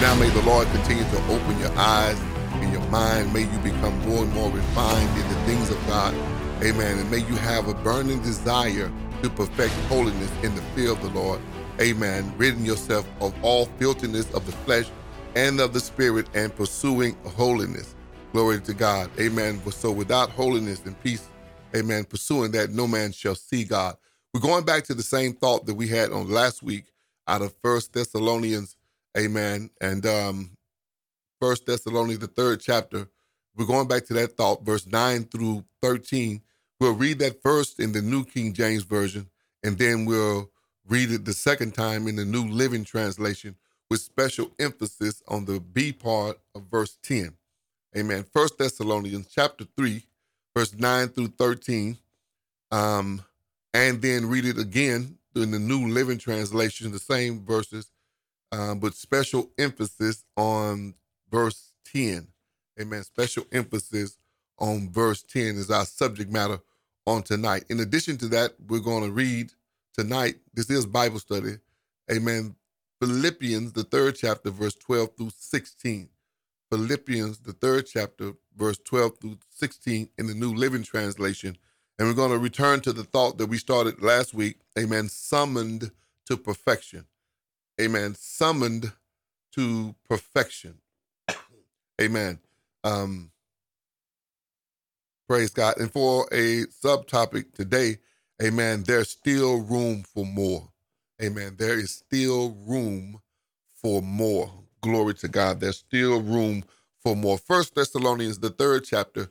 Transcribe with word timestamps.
Now 0.00 0.14
may 0.14 0.28
the 0.30 0.42
Lord 0.42 0.68
continue 0.68 1.04
to 1.04 1.24
open 1.26 1.58
your 1.58 1.72
eyes 1.76 2.18
and 2.52 2.72
your 2.72 2.82
mind. 2.90 3.32
May 3.32 3.42
you 3.42 3.58
become 3.58 3.98
more 4.08 4.22
and 4.24 4.32
more 4.32 4.50
refined 4.50 5.10
in 5.18 5.28
the 5.28 5.40
things 5.46 5.70
of 5.70 5.86
God. 5.88 6.14
Amen. 6.62 6.98
And 6.98 7.10
may 7.10 7.18
you 7.18 7.34
have 7.36 7.68
a 7.68 7.74
burning 7.74 8.22
desire 8.22 8.92
to 9.22 9.30
perfect 9.30 9.74
holiness 9.88 10.30
in 10.44 10.54
the 10.54 10.62
fear 10.76 10.92
of 10.92 11.02
the 11.02 11.10
Lord. 11.10 11.40
Amen. 11.80 12.32
Ridding 12.38 12.64
yourself 12.64 13.08
of 13.20 13.34
all 13.42 13.66
filthiness 13.78 14.32
of 14.34 14.46
the 14.46 14.52
flesh 14.52 14.86
and 15.34 15.60
of 15.60 15.72
the 15.72 15.80
spirit 15.80 16.28
and 16.34 16.54
pursuing 16.54 17.16
holiness. 17.36 17.96
Glory 18.32 18.60
to 18.60 18.74
God. 18.74 19.10
Amen. 19.18 19.60
So 19.72 19.90
without 19.90 20.30
holiness 20.30 20.80
and 20.86 21.00
peace, 21.02 21.28
amen, 21.74 22.04
pursuing 22.04 22.52
that, 22.52 22.70
no 22.70 22.86
man 22.86 23.12
shall 23.12 23.34
see 23.34 23.64
God. 23.64 23.96
We're 24.32 24.40
going 24.40 24.64
back 24.64 24.84
to 24.84 24.94
the 24.94 25.02
same 25.02 25.32
thought 25.32 25.66
that 25.66 25.74
we 25.74 25.88
had 25.88 26.12
on 26.12 26.30
last 26.30 26.62
week 26.62 26.84
out 27.26 27.42
of 27.42 27.54
First 27.62 27.92
Thessalonians, 27.94 28.76
amen, 29.16 29.70
and 29.80 30.04
um 30.06 30.50
First 31.40 31.66
Thessalonians, 31.66 32.18
the 32.18 32.26
third 32.26 32.60
chapter. 32.60 33.08
We're 33.56 33.66
going 33.66 33.88
back 33.88 34.06
to 34.06 34.14
that 34.14 34.36
thought, 34.36 34.64
verse 34.64 34.86
9 34.86 35.24
through 35.24 35.64
13. 35.82 36.40
We'll 36.80 36.94
read 36.94 37.18
that 37.20 37.42
first 37.42 37.80
in 37.80 37.92
the 37.92 38.02
New 38.02 38.24
King 38.24 38.52
James 38.52 38.82
Version, 38.82 39.28
and 39.62 39.78
then 39.78 40.04
we'll 40.04 40.50
read 40.88 41.10
it 41.10 41.24
the 41.24 41.32
second 41.32 41.74
time 41.74 42.08
in 42.08 42.16
the 42.16 42.24
New 42.24 42.46
Living 42.48 42.84
Translation 42.84 43.56
with 43.90 44.00
special 44.00 44.50
emphasis 44.58 45.22
on 45.28 45.44
the 45.44 45.60
B 45.60 45.92
part 45.92 46.38
of 46.54 46.62
verse 46.70 46.98
10. 47.02 47.34
Amen. 47.96 48.24
First 48.32 48.58
Thessalonians 48.58 49.28
chapter 49.32 49.64
3, 49.76 50.02
verse 50.56 50.74
9 50.74 51.08
through 51.08 51.32
13. 51.38 51.98
Um, 52.70 53.22
and 53.74 54.02
then 54.02 54.26
read 54.26 54.44
it 54.44 54.58
again 54.58 55.18
in 55.34 55.50
the 55.52 55.58
New 55.58 55.88
Living 55.88 56.18
Translation, 56.18 56.90
the 56.90 56.98
same 56.98 57.44
verses, 57.44 57.90
um, 58.52 58.78
but 58.78 58.94
special 58.94 59.50
emphasis 59.58 60.24
on 60.36 60.94
verse 61.30 61.72
10. 61.92 62.28
Amen. 62.80 63.02
Special 63.02 63.44
emphasis 63.52 64.18
on 64.58 64.90
verse 64.90 65.22
10 65.22 65.56
is 65.56 65.70
our 65.70 65.84
subject 65.84 66.30
matter 66.30 66.58
on 67.06 67.22
tonight. 67.22 67.64
In 67.68 67.80
addition 67.80 68.16
to 68.18 68.28
that, 68.28 68.52
we're 68.68 68.80
going 68.80 69.04
to 69.04 69.10
read 69.10 69.52
tonight, 69.94 70.36
this 70.54 70.70
is 70.70 70.86
Bible 70.86 71.18
study. 71.18 71.58
Amen. 72.10 72.54
Philippians, 73.00 73.72
the 73.72 73.84
third 73.84 74.16
chapter, 74.16 74.50
verse 74.50 74.74
12 74.74 75.16
through 75.16 75.30
16. 75.36 76.08
Philippians, 76.70 77.38
the 77.38 77.52
third 77.52 77.86
chapter, 77.86 78.32
verse 78.56 78.78
12 78.84 79.18
through 79.18 79.38
16 79.50 80.08
in 80.18 80.26
the 80.26 80.34
New 80.34 80.54
Living 80.54 80.82
Translation. 80.82 81.56
And 81.98 82.08
we're 82.08 82.14
going 82.14 82.30
to 82.30 82.38
return 82.38 82.80
to 82.82 82.92
the 82.92 83.04
thought 83.04 83.38
that 83.38 83.46
we 83.46 83.58
started 83.58 84.02
last 84.02 84.34
week. 84.34 84.58
Amen. 84.78 85.08
Summoned 85.08 85.90
to 86.26 86.36
perfection. 86.36 87.06
Amen. 87.80 88.14
Summoned 88.16 88.92
to 89.54 89.94
perfection. 90.08 90.74
Amen. 92.00 92.38
Um, 92.84 93.30
praise 95.28 95.50
God. 95.50 95.78
And 95.78 95.92
for 95.92 96.28
a 96.32 96.64
subtopic 96.66 97.52
today, 97.52 97.98
amen, 98.42 98.84
there's 98.86 99.10
still 99.10 99.60
room 99.62 100.04
for 100.04 100.26
more. 100.26 100.68
Amen. 101.22 101.56
There 101.58 101.78
is 101.78 101.90
still 101.90 102.56
room 102.66 103.20
for 103.82 104.02
more. 104.02 104.52
Glory 104.82 105.14
to 105.14 105.28
God. 105.28 105.60
There's 105.60 105.78
still 105.78 106.22
room 106.22 106.64
for 107.02 107.16
more. 107.16 107.38
First 107.38 107.74
Thessalonians, 107.74 108.38
the 108.38 108.50
third 108.50 108.84
chapter, 108.84 109.30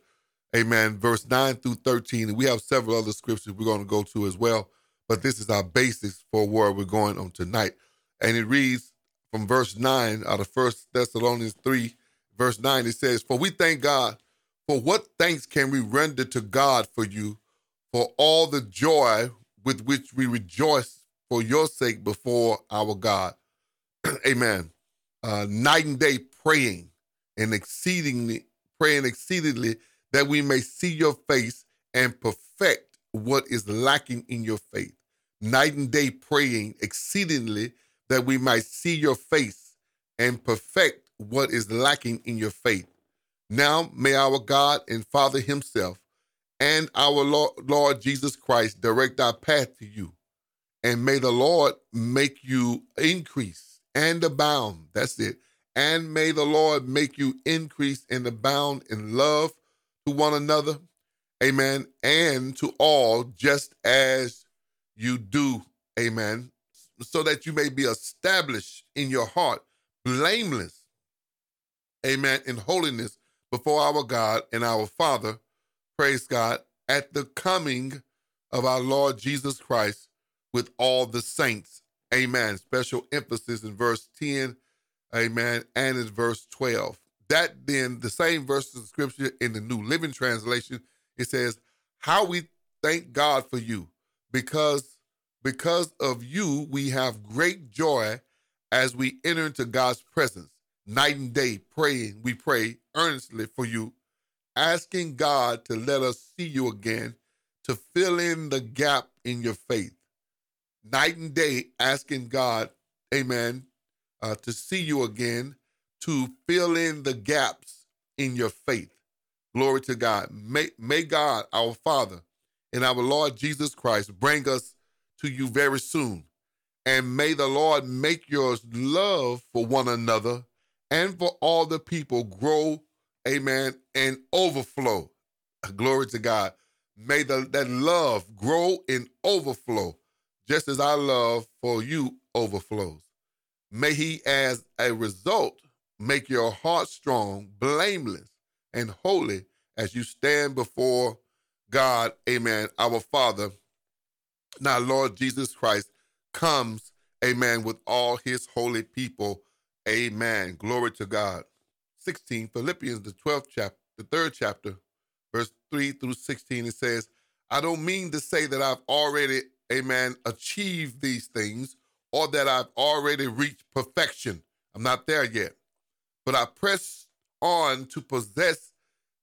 amen, 0.55 0.99
verse 0.99 1.25
9 1.29 1.55
through 1.55 1.75
13. 1.75 2.29
And 2.29 2.37
we 2.37 2.45
have 2.45 2.61
several 2.61 2.97
other 2.97 3.13
scriptures 3.13 3.53
we're 3.53 3.65
going 3.65 3.81
to 3.81 3.85
go 3.85 4.03
to 4.03 4.27
as 4.27 4.37
well, 4.37 4.69
but 5.07 5.21
this 5.23 5.39
is 5.39 5.49
our 5.49 5.63
basis 5.63 6.23
for 6.31 6.47
where 6.47 6.71
we're 6.71 6.85
going 6.85 7.17
on 7.17 7.31
tonight. 7.31 7.73
And 8.21 8.35
it 8.35 8.45
reads 8.45 8.93
from 9.31 9.47
verse 9.47 9.77
9 9.77 10.23
out 10.25 10.39
of 10.39 10.47
First 10.47 10.87
Thessalonians 10.93 11.53
3, 11.63 11.93
verse 12.37 12.59
9, 12.59 12.85
it 12.85 12.93
says, 12.93 13.21
For 13.21 13.37
we 13.37 13.49
thank 13.49 13.81
God, 13.81 14.17
for 14.67 14.79
what 14.79 15.07
thanks 15.19 15.45
can 15.45 15.71
we 15.71 15.79
render 15.79 16.25
to 16.25 16.41
God 16.41 16.87
for 16.87 17.05
you, 17.05 17.37
for 17.91 18.09
all 18.17 18.47
the 18.47 18.61
joy 18.61 19.29
with 19.63 19.81
which 19.85 20.13
we 20.13 20.25
rejoice 20.25 21.03
for 21.29 21.41
your 21.41 21.67
sake 21.67 22.03
before 22.03 22.59
our 22.71 22.95
God. 22.95 23.33
Amen. 24.27 24.71
Uh, 25.23 25.45
night 25.49 25.85
and 25.85 25.99
day 25.99 26.19
praying 26.43 26.89
and 27.37 27.53
exceedingly 27.53 28.45
praying 28.79 29.05
exceedingly 29.05 29.75
that 30.11 30.27
we 30.27 30.41
may 30.41 30.59
see 30.59 30.93
your 30.93 31.13
face 31.27 31.65
and 31.93 32.19
perfect 32.19 32.97
what 33.11 33.43
is 33.49 33.67
lacking 33.67 34.23
in 34.27 34.43
your 34.43 34.57
faith. 34.57 34.93
Night 35.41 35.73
and 35.73 35.91
day 35.91 36.09
praying 36.09 36.75
exceedingly 36.81 37.73
that 38.09 38.25
we 38.25 38.37
might 38.37 38.63
see 38.63 38.95
your 38.95 39.15
face 39.15 39.75
and 40.19 40.43
perfect 40.43 41.09
what 41.17 41.51
is 41.51 41.71
lacking 41.71 42.21
in 42.25 42.37
your 42.37 42.51
faith. 42.51 42.87
Now 43.49 43.89
may 43.93 44.15
our 44.15 44.39
God 44.39 44.81
and 44.87 45.05
Father 45.05 45.39
Himself 45.39 45.99
and 46.59 46.89
our 46.95 47.53
Lord, 47.63 48.01
Jesus 48.01 48.35
Christ 48.35 48.81
direct 48.81 49.19
our 49.19 49.33
path 49.33 49.77
to 49.79 49.85
you 49.85 50.13
and 50.83 51.03
may 51.03 51.19
the 51.19 51.31
Lord 51.31 51.73
make 51.91 52.43
you 52.43 52.83
increase 52.97 53.81
and 53.95 54.23
abound. 54.23 54.87
That's 54.93 55.19
it. 55.19 55.37
And 55.75 56.13
may 56.13 56.31
the 56.31 56.45
Lord 56.45 56.87
make 56.87 57.17
you 57.17 57.35
increase 57.45 58.05
and 58.09 58.25
abound 58.25 58.83
in 58.89 59.15
love 59.15 59.51
to 60.05 60.13
one 60.13 60.33
another. 60.33 60.77
Amen. 61.43 61.87
And 62.01 62.55
to 62.57 62.73
all, 62.79 63.25
just 63.35 63.73
as 63.83 64.45
you 64.95 65.17
do. 65.17 65.63
Amen. 65.99 66.51
So 67.01 67.23
that 67.23 67.45
you 67.45 67.53
may 67.53 67.69
be 67.69 67.83
established 67.83 68.83
in 68.95 69.09
your 69.09 69.27
heart, 69.27 69.63
blameless. 70.03 70.83
Amen. 72.05 72.41
In 72.45 72.57
holiness 72.57 73.17
before 73.51 73.81
our 73.81 74.03
God 74.03 74.43
and 74.51 74.63
our 74.63 74.85
Father. 74.85 75.39
Praise 75.97 76.27
God. 76.27 76.59
At 76.89 77.13
the 77.13 77.25
coming 77.25 78.01
of 78.51 78.65
our 78.65 78.79
Lord 78.79 79.17
Jesus 79.17 79.59
Christ 79.59 80.07
with 80.53 80.71
all 80.77 81.05
the 81.05 81.21
saints. 81.21 81.81
Amen. 82.13 82.57
Special 82.57 83.05
emphasis 83.11 83.63
in 83.63 83.75
verse 83.75 84.07
10, 84.19 84.55
amen, 85.15 85.63
and 85.75 85.97
in 85.97 86.05
verse 86.05 86.47
12. 86.51 86.97
That 87.29 87.67
then, 87.67 87.99
the 87.99 88.09
same 88.09 88.45
verse 88.45 88.73
of 88.75 88.85
scripture 88.85 89.31
in 89.41 89.51
the 89.53 89.59
New 89.59 89.83
Living 89.83 90.13
Translation, 90.13 90.81
it 91.17 91.27
says, 91.27 91.59
How 91.99 92.25
we 92.25 92.43
thank 92.81 93.11
God 93.11 93.49
for 93.49 93.57
you, 93.57 93.89
because 94.31 94.96
because 95.47 95.93
of 95.99 96.23
you 96.23 96.67
we 96.69 96.89
have 96.89 97.23
great 97.23 97.71
joy 97.71 98.19
as 98.71 98.95
we 98.95 99.17
enter 99.23 99.45
into 99.45 99.65
God's 99.65 100.01
presence. 100.01 100.49
Night 100.85 101.15
and 101.15 101.33
day 101.33 101.59
praying, 101.73 102.19
we 102.21 102.33
pray 102.33 102.77
earnestly 102.95 103.45
for 103.45 103.65
you, 103.65 103.93
asking 104.55 105.15
God 105.15 105.65
to 105.65 105.75
let 105.75 106.01
us 106.01 106.19
see 106.37 106.47
you 106.47 106.69
again, 106.69 107.15
to 107.63 107.75
fill 107.75 108.19
in 108.19 108.49
the 108.49 108.59
gap 108.59 109.07
in 109.23 109.41
your 109.41 109.53
faith 109.53 109.97
night 110.91 111.17
and 111.17 111.33
day 111.33 111.65
asking 111.79 112.29
God, 112.29 112.69
amen, 113.13 113.65
uh, 114.21 114.35
to 114.35 114.51
see 114.51 114.81
you 114.81 115.03
again, 115.03 115.55
to 116.01 116.29
fill 116.47 116.75
in 116.75 117.03
the 117.03 117.13
gaps 117.13 117.85
in 118.17 118.35
your 118.35 118.49
faith. 118.49 118.93
Glory 119.55 119.81
to 119.81 119.95
God. 119.95 120.29
May, 120.31 120.69
may 120.77 121.03
God, 121.03 121.45
our 121.51 121.73
Father, 121.73 122.21
and 122.73 122.83
our 122.83 122.95
Lord 122.95 123.35
Jesus 123.35 123.73
Christ 123.73 124.19
bring 124.19 124.47
us 124.47 124.75
to 125.21 125.29
you 125.29 125.47
very 125.47 125.79
soon. 125.79 126.25
And 126.85 127.17
may 127.17 127.33
the 127.33 127.47
Lord 127.47 127.87
make 127.87 128.29
your 128.29 128.57
love 128.71 129.43
for 129.53 129.65
one 129.65 129.87
another 129.87 130.43
and 130.89 131.17
for 131.17 131.37
all 131.41 131.65
the 131.65 131.79
people 131.79 132.23
grow, 132.23 132.81
amen, 133.27 133.75
and 133.93 134.17
overflow. 134.31 135.11
Glory 135.75 136.07
to 136.07 136.19
God. 136.19 136.53
May 136.95 137.23
the, 137.23 137.47
that 137.51 137.69
love 137.69 138.35
grow 138.35 138.77
and 138.87 139.09
overflow 139.23 139.97
just 140.47 140.67
as 140.67 140.79
our 140.79 140.97
love 140.97 141.45
for 141.61 141.83
you 141.83 142.15
overflows. 142.33 143.01
May 143.69 143.93
he, 143.93 144.21
as 144.25 144.63
a 144.79 144.93
result, 144.93 145.59
make 145.99 146.29
your 146.29 146.51
heart 146.51 146.87
strong, 146.87 147.49
blameless, 147.59 148.29
and 148.73 148.91
holy 149.03 149.45
as 149.75 149.93
you 149.93 150.03
stand 150.03 150.55
before 150.55 151.17
God, 151.69 152.13
amen, 152.29 152.69
our 152.79 152.99
Father. 153.01 153.51
Now, 154.59 154.79
Lord 154.79 155.15
Jesus 155.15 155.53
Christ 155.53 155.91
comes, 156.33 156.91
amen, 157.23 157.63
with 157.63 157.77
all 157.85 158.17
his 158.17 158.47
holy 158.53 158.83
people, 158.83 159.41
amen. 159.87 160.55
Glory 160.57 160.91
to 160.91 161.05
God. 161.05 161.43
16, 161.99 162.49
Philippians, 162.49 163.01
the 163.01 163.11
12th 163.11 163.47
chapter, 163.53 163.77
the 163.97 164.03
third 164.03 164.33
chapter, 164.33 164.75
verse 165.33 165.51
3 165.71 165.91
through 165.93 166.13
16, 166.13 166.65
it 166.65 166.73
says, 166.73 167.09
I 167.49 167.61
don't 167.61 167.83
mean 167.83 168.11
to 168.11 168.19
say 168.19 168.45
that 168.45 168.61
I've 168.61 168.81
already 168.87 169.41
amen, 169.71 170.15
achieved 170.25 171.01
these 171.01 171.27
things 171.27 171.75
or 172.11 172.27
that 172.29 172.47
I've 172.47 172.69
already 172.77 173.27
reached 173.27 173.63
perfection. 173.73 174.41
I'm 174.75 174.83
not 174.83 175.07
there 175.07 175.25
yet. 175.25 175.53
But 176.25 176.35
I 176.35 176.45
press 176.45 177.07
on 177.41 177.85
to 177.87 178.01
possess 178.01 178.71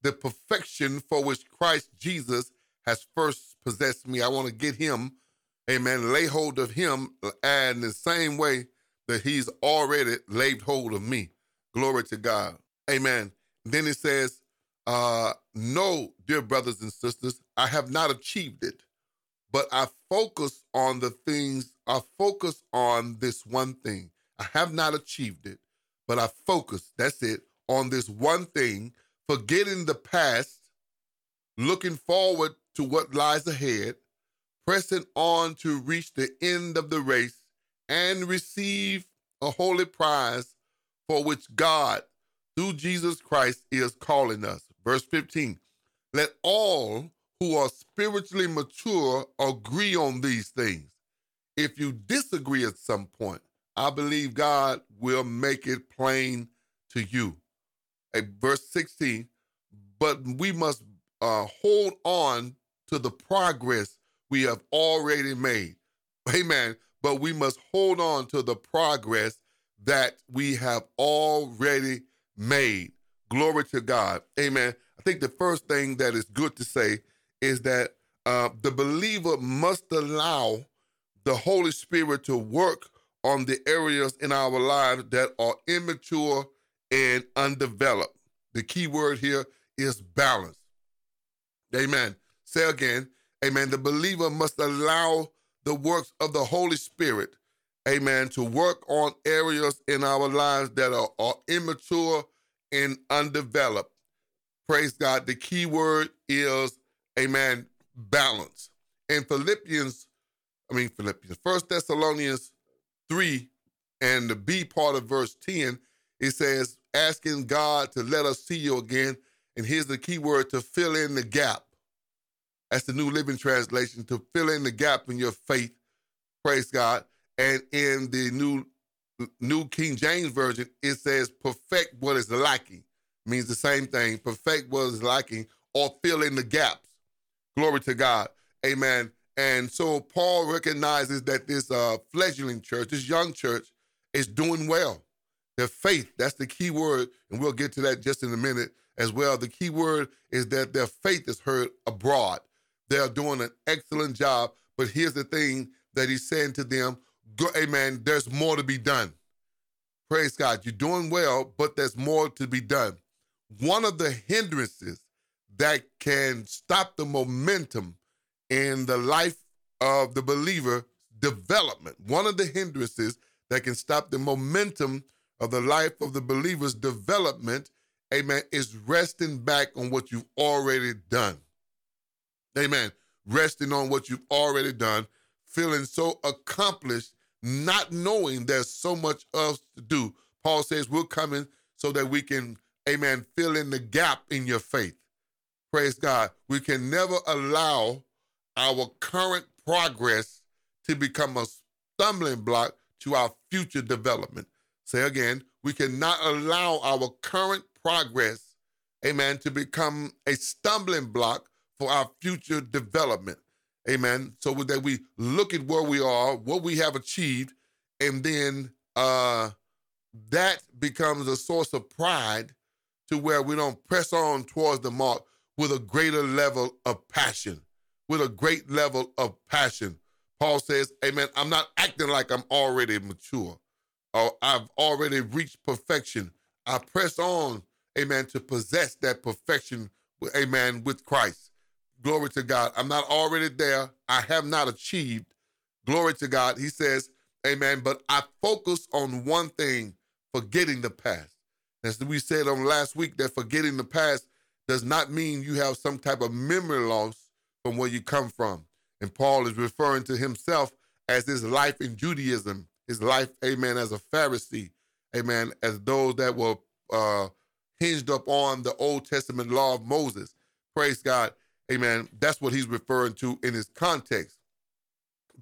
the 0.03 0.13
perfection 0.13 1.01
for 1.01 1.23
which 1.23 1.49
Christ 1.49 1.91
Jesus 1.99 2.51
has 2.87 3.07
first 3.15 3.57
possessed 3.65 4.07
me. 4.07 4.21
I 4.21 4.29
want 4.29 4.47
to 4.49 4.53
get 4.53 4.75
him, 4.77 5.13
amen, 5.71 6.13
lay 6.13 6.27
hold 6.27 6.59
of 6.59 6.71
him, 6.71 7.15
and 7.43 7.83
the 7.83 7.93
same 7.93 8.37
way, 8.37 8.67
that 9.07 9.23
he's 9.23 9.49
already 9.63 10.15
laid 10.29 10.63
hold 10.63 10.95
of 10.95 11.03
me. 11.03 11.29
Glory 11.75 12.05
to 12.05 12.17
God. 12.17 12.57
Amen. 12.91 13.33
Then 13.65 13.87
it 13.87 13.97
says, 13.97 14.41
uh, 14.87 15.33
no, 15.55 16.13
dear 16.27 16.43
brothers 16.43 16.81
and 16.81 16.93
sisters, 16.93 17.41
I 17.57 17.67
have 17.67 17.91
not 17.91 18.11
achieved 18.11 18.65
it, 18.65 18.83
but 19.53 19.67
I 19.73 19.89
focus 20.11 20.65
on 20.75 21.01
the 21.01 21.11
things, 21.11 21.73
I 21.87 22.01
focus 22.19 22.63
on 22.73 23.19
this 23.19 23.45
one 23.47 23.75
thing. 23.75 24.11
I 24.39 24.47
have 24.53 24.73
not 24.73 24.95
achieved 24.95 25.47
it, 25.47 25.59
but 26.09 26.19
I 26.19 26.29
focus, 26.47 26.93
that's 26.97 27.23
it, 27.23 27.41
on 27.69 27.91
this 27.91 28.09
one 28.09 28.47
thing, 28.47 28.93
forgetting 29.29 29.87
the 29.87 29.95
past, 29.95 30.59
looking 31.57 31.97
forward 31.97 32.53
to 32.75 32.85
what 32.85 33.15
lies 33.15 33.47
ahead, 33.47 33.95
pressing 34.67 35.05
on 35.15 35.55
to 35.57 35.81
reach 35.81 36.13
the 36.15 36.31
end 36.41 36.77
of 36.77 36.91
the 36.91 37.01
race 37.01 37.41
and 37.89 38.25
receive 38.25 39.07
a 39.43 39.51
holy 39.51 39.85
prize 39.85 40.55
for 41.09 41.23
which 41.23 41.55
God, 41.55 42.03
through 42.57 42.75
Jesus 42.75 43.21
Christ, 43.21 43.65
is 43.71 43.95
calling 43.95 44.45
us. 44.45 44.63
Verse 44.85 45.05
15 45.05 45.59
Let 46.13 46.31
all 46.43 47.11
who 47.41 47.57
are 47.57 47.69
spiritually 47.69 48.47
mature 48.47 49.27
agree 49.39 49.97
on 49.97 50.21
these 50.21 50.49
things. 50.49 50.93
If 51.57 51.79
you 51.79 51.93
disagree 51.93 52.65
at 52.65 52.79
some 52.79 53.07
point, 53.07 53.43
I 53.77 53.91
believe 53.91 54.35
God 54.35 54.81
will 54.99 55.25
make 55.25 55.67
it 55.67 55.91
plain 55.91 56.49
to 56.91 57.03
you. 57.03 57.37
A 58.15 58.23
verse 58.23 58.67
16, 58.69 59.29
but 59.99 60.23
we 60.23 60.53
must 60.53 60.83
uh, 61.21 61.47
hold 61.61 61.95
on 62.05 62.55
to 62.89 62.99
the 62.99 63.11
progress 63.11 63.99
we 64.35 64.43
have 64.43 64.65
already 64.73 65.33
made. 65.33 65.77
Amen. 66.35 66.75
But 67.05 67.21
we 67.21 67.33
must 67.33 67.61
hold 67.71 68.01
on 68.01 68.27
to 68.27 68.43
the 68.43 68.57
progress 68.57 69.39
that 69.85 70.17
we 70.29 70.57
have 70.57 70.83
already 70.99 72.01
made. 72.37 72.91
Glory 73.29 73.63
to 73.67 73.81
God. 73.81 74.23
Amen. 74.41 74.75
I 74.99 75.03
think 75.03 75.21
the 75.21 75.29
first 75.29 75.69
thing 75.69 75.99
that 75.99 76.15
is 76.15 76.25
good 76.25 76.57
to 76.57 76.65
say 76.65 76.99
is 77.41 77.61
that 77.61 77.91
uh, 78.27 78.49
the 78.61 78.73
believer 78.73 79.37
must 79.37 79.85
allow 79.93 80.65
the 81.23 81.37
Holy 81.37 81.71
Spirit 81.71 82.25
to 82.25 82.37
work 82.37 82.89
on 83.23 83.45
the 83.45 83.61
areas 83.69 84.17
in 84.21 84.33
our 84.33 84.59
lives 84.59 85.05
that 85.11 85.33
are 85.39 85.55
immature 85.69 86.45
and 86.91 87.23
undeveloped. 87.37 88.19
The 88.53 88.65
key 88.65 88.89
word 88.89 89.19
here 89.21 89.45
is 89.79 90.03
balance. 90.03 90.59
Amen. 91.77 92.17
Say 92.45 92.69
again, 92.69 93.11
amen. 93.45 93.71
The 93.71 93.79
believer 93.79 94.31
must 94.31 94.59
allow 94.59 95.31
the 95.65 95.75
works 95.75 96.13
of 96.21 96.33
the 96.33 96.45
Holy 96.45 96.77
Spirit, 96.77 97.37
amen, 97.89 98.29
to 98.31 98.45
work 98.45 98.89
on 98.89 99.13
areas 99.25 99.83
in 99.89 100.05
our 100.05 100.29
lives 100.29 100.71
that 100.71 100.93
are, 100.93 101.09
are 101.19 101.35
immature 101.49 102.25
and 102.73 102.99
undeveloped. 103.11 103.93
Praise 104.69 104.93
God. 104.93 105.27
The 105.27 105.35
key 105.35 105.67
word 105.67 106.09
is, 106.29 106.79
amen, 107.19 107.67
balance. 107.95 108.71
In 109.09 109.25
Philippians, 109.25 110.07
I 110.71 110.75
mean, 110.75 110.89
Philippians, 110.89 111.39
First 111.45 111.69
Thessalonians 111.69 112.51
3 113.11 113.49
and 114.01 114.31
the 114.31 114.35
B 114.35 114.65
part 114.65 114.97
of 114.97 115.05
verse 115.05 115.35
10, 115.35 115.79
it 116.21 116.31
says, 116.31 116.79
asking 116.95 117.47
God 117.47 117.93
to 117.93 118.03
let 118.03 118.25
us 118.25 118.43
see 118.43 118.57
you 118.57 118.79
again. 118.79 119.17
And 119.57 119.67
here's 119.67 119.87
the 119.87 119.99
key 119.99 120.19
word 120.19 120.51
to 120.51 120.61
fill 120.61 120.97
in 120.97 121.15
the 121.15 121.23
gap. 121.23 121.65
That's 122.75 122.87
the 122.87 122.93
New 122.93 123.09
Living 123.09 123.37
Translation 123.37 124.03
to 124.07 124.21
fill 124.35 124.51
in 124.51 124.65
the 124.65 124.73
gap 124.73 125.09
in 125.09 125.17
your 125.17 125.31
faith. 125.31 125.71
Praise 126.43 126.73
God. 126.73 127.05
And 127.39 127.63
in 127.71 128.11
the 128.11 128.33
New 128.33 128.67
New 129.39 129.69
King 129.69 129.95
James 129.95 130.33
Version, 130.33 130.69
it 130.83 130.95
says 130.95 131.31
perfect 131.31 131.95
what 132.01 132.17
is 132.17 132.33
lacking. 132.33 132.83
Means 133.27 133.47
the 133.47 133.55
same 133.55 133.87
thing. 133.87 134.19
Perfect 134.19 134.73
what 134.73 134.87
is 134.87 135.05
lacking 135.05 135.47
or 135.73 135.95
fill 136.03 136.25
in 136.25 136.35
the 136.35 136.43
gaps. 136.43 136.89
Glory 137.57 137.79
to 137.79 137.95
God. 137.95 138.27
Amen. 138.67 139.13
And 139.37 139.71
so 139.71 140.01
Paul 140.01 140.53
recognizes 140.53 141.23
that 141.23 141.47
this 141.47 141.71
uh, 141.71 141.99
fledgling 142.13 142.61
church, 142.61 142.89
this 142.89 143.09
young 143.09 143.33
church, 143.33 143.69
is 144.15 144.27
doing 144.27 144.67
well. 144.67 145.01
Their 145.57 145.69
faith, 145.69 146.11
that's 146.19 146.35
the 146.35 146.49
key 146.49 146.71
word, 146.71 147.07
and 147.31 147.41
we'll 147.41 147.53
get 147.53 147.71
to 147.75 147.83
that 147.83 148.03
just 148.03 148.25
in 148.25 148.35
a 148.35 148.37
minute 148.37 148.71
as 148.99 149.13
well. 149.13 149.39
The 149.39 149.47
key 149.47 149.71
word 149.71 150.09
is 150.33 150.49
that 150.49 150.73
their 150.73 150.89
faith 150.89 151.29
is 151.29 151.39
heard 151.39 151.69
abroad. 151.87 152.41
They're 152.89 153.09
doing 153.09 153.41
an 153.41 153.51
excellent 153.67 154.17
job, 154.17 154.53
but 154.77 154.89
here's 154.89 155.15
the 155.15 155.25
thing 155.25 155.71
that 155.95 156.09
he's 156.09 156.29
saying 156.29 156.53
to 156.55 156.65
them, 156.65 156.99
go, 157.37 157.47
amen, 157.57 158.03
there's 158.05 158.31
more 158.31 158.57
to 158.57 158.63
be 158.63 158.79
done. 158.79 159.13
Praise 160.11 160.37
God. 160.37 160.61
You're 160.65 160.73
doing 160.73 161.11
well, 161.11 161.53
but 161.57 161.77
there's 161.77 161.97
more 161.97 162.29
to 162.31 162.47
be 162.47 162.61
done. 162.61 162.99
One 163.61 163.85
of 163.85 163.99
the 163.99 164.11
hindrances 164.11 165.01
that 165.57 165.83
can 166.01 166.47
stop 166.47 166.97
the 166.97 167.05
momentum 167.05 167.97
in 168.51 168.87
the 168.87 168.99
life 168.99 169.37
of 169.81 170.15
the 170.15 170.23
believer 170.23 170.87
development. 171.19 171.97
One 172.07 172.27
of 172.27 172.37
the 172.37 172.47
hindrances 172.47 173.19
that 173.51 173.65
can 173.65 173.75
stop 173.75 174.11
the 174.11 174.19
momentum 174.19 175.05
of 175.41 175.51
the 175.51 175.61
life 175.61 176.01
of 176.01 176.13
the 176.13 176.21
believer's 176.21 176.75
development, 176.75 177.71
amen, 178.13 178.43
is 178.53 178.77
resting 178.77 179.39
back 179.39 179.69
on 179.77 179.91
what 179.91 180.13
you've 180.13 180.25
already 180.37 180.93
done. 181.09 181.39
Amen. 182.59 182.93
Resting 183.27 183.73
on 183.73 183.89
what 183.89 184.09
you've 184.09 184.23
already 184.31 184.73
done, 184.73 185.07
feeling 185.47 185.85
so 185.85 186.21
accomplished, 186.25 187.13
not 187.43 187.93
knowing 187.93 188.47
there's 188.47 188.71
so 188.71 188.95
much 188.95 189.25
else 189.35 189.61
to 189.77 189.83
do. 189.83 190.15
Paul 190.43 190.63
says 190.63 190.89
we're 190.89 191.05
coming 191.05 191.47
so 191.77 191.93
that 191.93 192.09
we 192.09 192.23
can, 192.23 192.57
amen, 192.89 193.25
fill 193.37 193.57
in 193.57 193.71
the 193.71 193.79
gap 193.79 194.23
in 194.31 194.47
your 194.47 194.59
faith. 194.59 194.95
Praise 195.73 195.95
God. 195.95 196.31
We 196.49 196.61
can 196.61 196.91
never 196.91 197.17
allow 197.27 198.05
our 198.57 198.91
current 199.01 199.47
progress 199.67 200.43
to 200.87 200.95
become 200.95 201.37
a 201.37 201.47
stumbling 201.99 202.43
block 202.43 202.77
to 203.01 203.15
our 203.15 203.33
future 203.51 203.83
development. 203.83 204.47
Say 204.85 205.03
again, 205.03 205.45
we 205.63 205.73
cannot 205.73 206.19
allow 206.23 206.79
our 206.83 207.09
current 207.23 207.65
progress, 207.83 208.55
amen, 209.05 209.39
to 209.39 209.51
become 209.51 210.13
a 210.27 210.35
stumbling 210.35 211.07
block 211.07 211.49
for 211.79 211.91
our 211.91 212.11
future 212.21 212.61
development. 212.61 213.39
Amen. 213.89 214.35
So 214.41 214.55
that 214.55 214.83
we 214.83 215.01
look 215.19 215.53
at 215.53 215.63
where 215.63 215.83
we 215.83 216.01
are, 216.01 216.37
what 216.37 216.63
we 216.63 216.77
have 216.79 216.97
achieved, 216.97 217.53
and 218.01 218.25
then 218.25 218.71
uh, 218.97 219.51
that 220.31 220.63
becomes 220.79 221.29
a 221.29 221.37
source 221.37 221.73
of 221.73 221.89
pride 221.91 222.53
to 223.09 223.19
where 223.19 223.43
we 223.43 223.57
don't 223.57 223.83
press 223.85 224.13
on 224.13 224.45
towards 224.45 224.81
the 224.81 224.91
mark 224.91 225.23
with 225.59 225.73
a 225.73 225.79
greater 225.79 226.23
level 226.23 226.77
of 226.87 227.07
passion 227.09 227.61
with 228.09 228.21
a 228.21 228.29
great 228.29 228.71
level 228.71 229.13
of 229.19 229.35
passion. 229.49 229.99
Paul 230.41 230.59
says, 230.59 230.93
Amen. 231.05 231.29
I'm 231.37 231.49
not 231.49 231.69
acting 231.77 232.09
like 232.09 232.31
I'm 232.31 232.45
already 232.51 232.99
mature 232.99 233.59
or 234.13 234.33
I've 234.43 234.69
already 234.79 235.21
reached 235.21 235.63
perfection. 235.65 236.31
I 236.67 236.79
press 236.79 237.19
on, 237.19 237.63
amen, 237.99 238.27
to 238.27 238.41
possess 238.41 238.95
that 238.97 239.23
perfection, 239.23 239.91
amen, 240.37 240.83
with 240.85 241.05
Christ. 241.05 241.44
Glory 242.05 242.29
to 242.31 242.43
God. 242.43 242.73
I'm 242.77 242.89
not 242.89 243.09
already 243.09 243.49
there. 243.49 243.91
I 244.09 244.21
have 244.29 244.45
not 244.45 244.69
achieved. 244.69 245.25
Glory 245.87 246.15
to 246.15 246.29
God. 246.29 246.59
He 246.59 246.69
says, 246.69 247.09
Amen. 247.47 247.81
But 247.83 248.03
I 248.09 248.23
focus 248.43 248.87
on 248.93 249.25
one 249.25 249.49
thing, 249.51 249.95
forgetting 250.33 250.83
the 250.83 250.91
past. 250.91 251.35
As 251.83 251.99
we 252.01 252.19
said 252.19 252.47
on 252.47 252.65
last 252.65 252.95
week, 252.97 253.17
that 253.17 253.35
forgetting 253.35 253.77
the 253.77 253.85
past 253.85 254.27
does 254.69 254.85
not 254.85 255.11
mean 255.11 255.43
you 255.43 255.55
have 255.55 255.77
some 255.77 255.99
type 255.99 256.21
of 256.21 256.33
memory 256.33 256.81
loss 256.81 257.31
from 257.65 257.77
where 257.77 257.89
you 257.89 258.01
come 258.01 258.29
from. 258.29 258.65
And 259.01 259.13
Paul 259.13 259.47
is 259.47 259.57
referring 259.57 260.05
to 260.05 260.17
himself 260.17 260.73
as 261.09 261.27
his 261.27 261.45
life 261.45 261.81
in 261.81 261.97
Judaism, 261.97 262.67
his 262.89 263.03
life, 263.03 263.29
amen, 263.45 263.77
as 263.77 263.93
a 263.93 263.99
Pharisee, 263.99 264.71
amen, 265.15 265.53
as 265.63 265.81
those 265.81 266.15
that 266.17 266.35
were 266.35 266.57
uh, 266.91 267.29
hinged 267.79 268.09
up 268.09 268.27
on 268.27 268.63
the 268.63 268.75
Old 268.77 269.05
Testament 269.05 269.51
law 269.51 269.75
of 269.75 269.85
Moses. 269.85 270.35
Praise 270.75 271.03
God, 271.03 271.33
amen. 271.73 272.09
That's 272.21 272.41
what 272.41 272.53
he's 272.53 272.67
referring 272.67 273.15
to 273.15 273.39
in 273.43 273.55
his 273.55 273.67
context. 273.75 274.39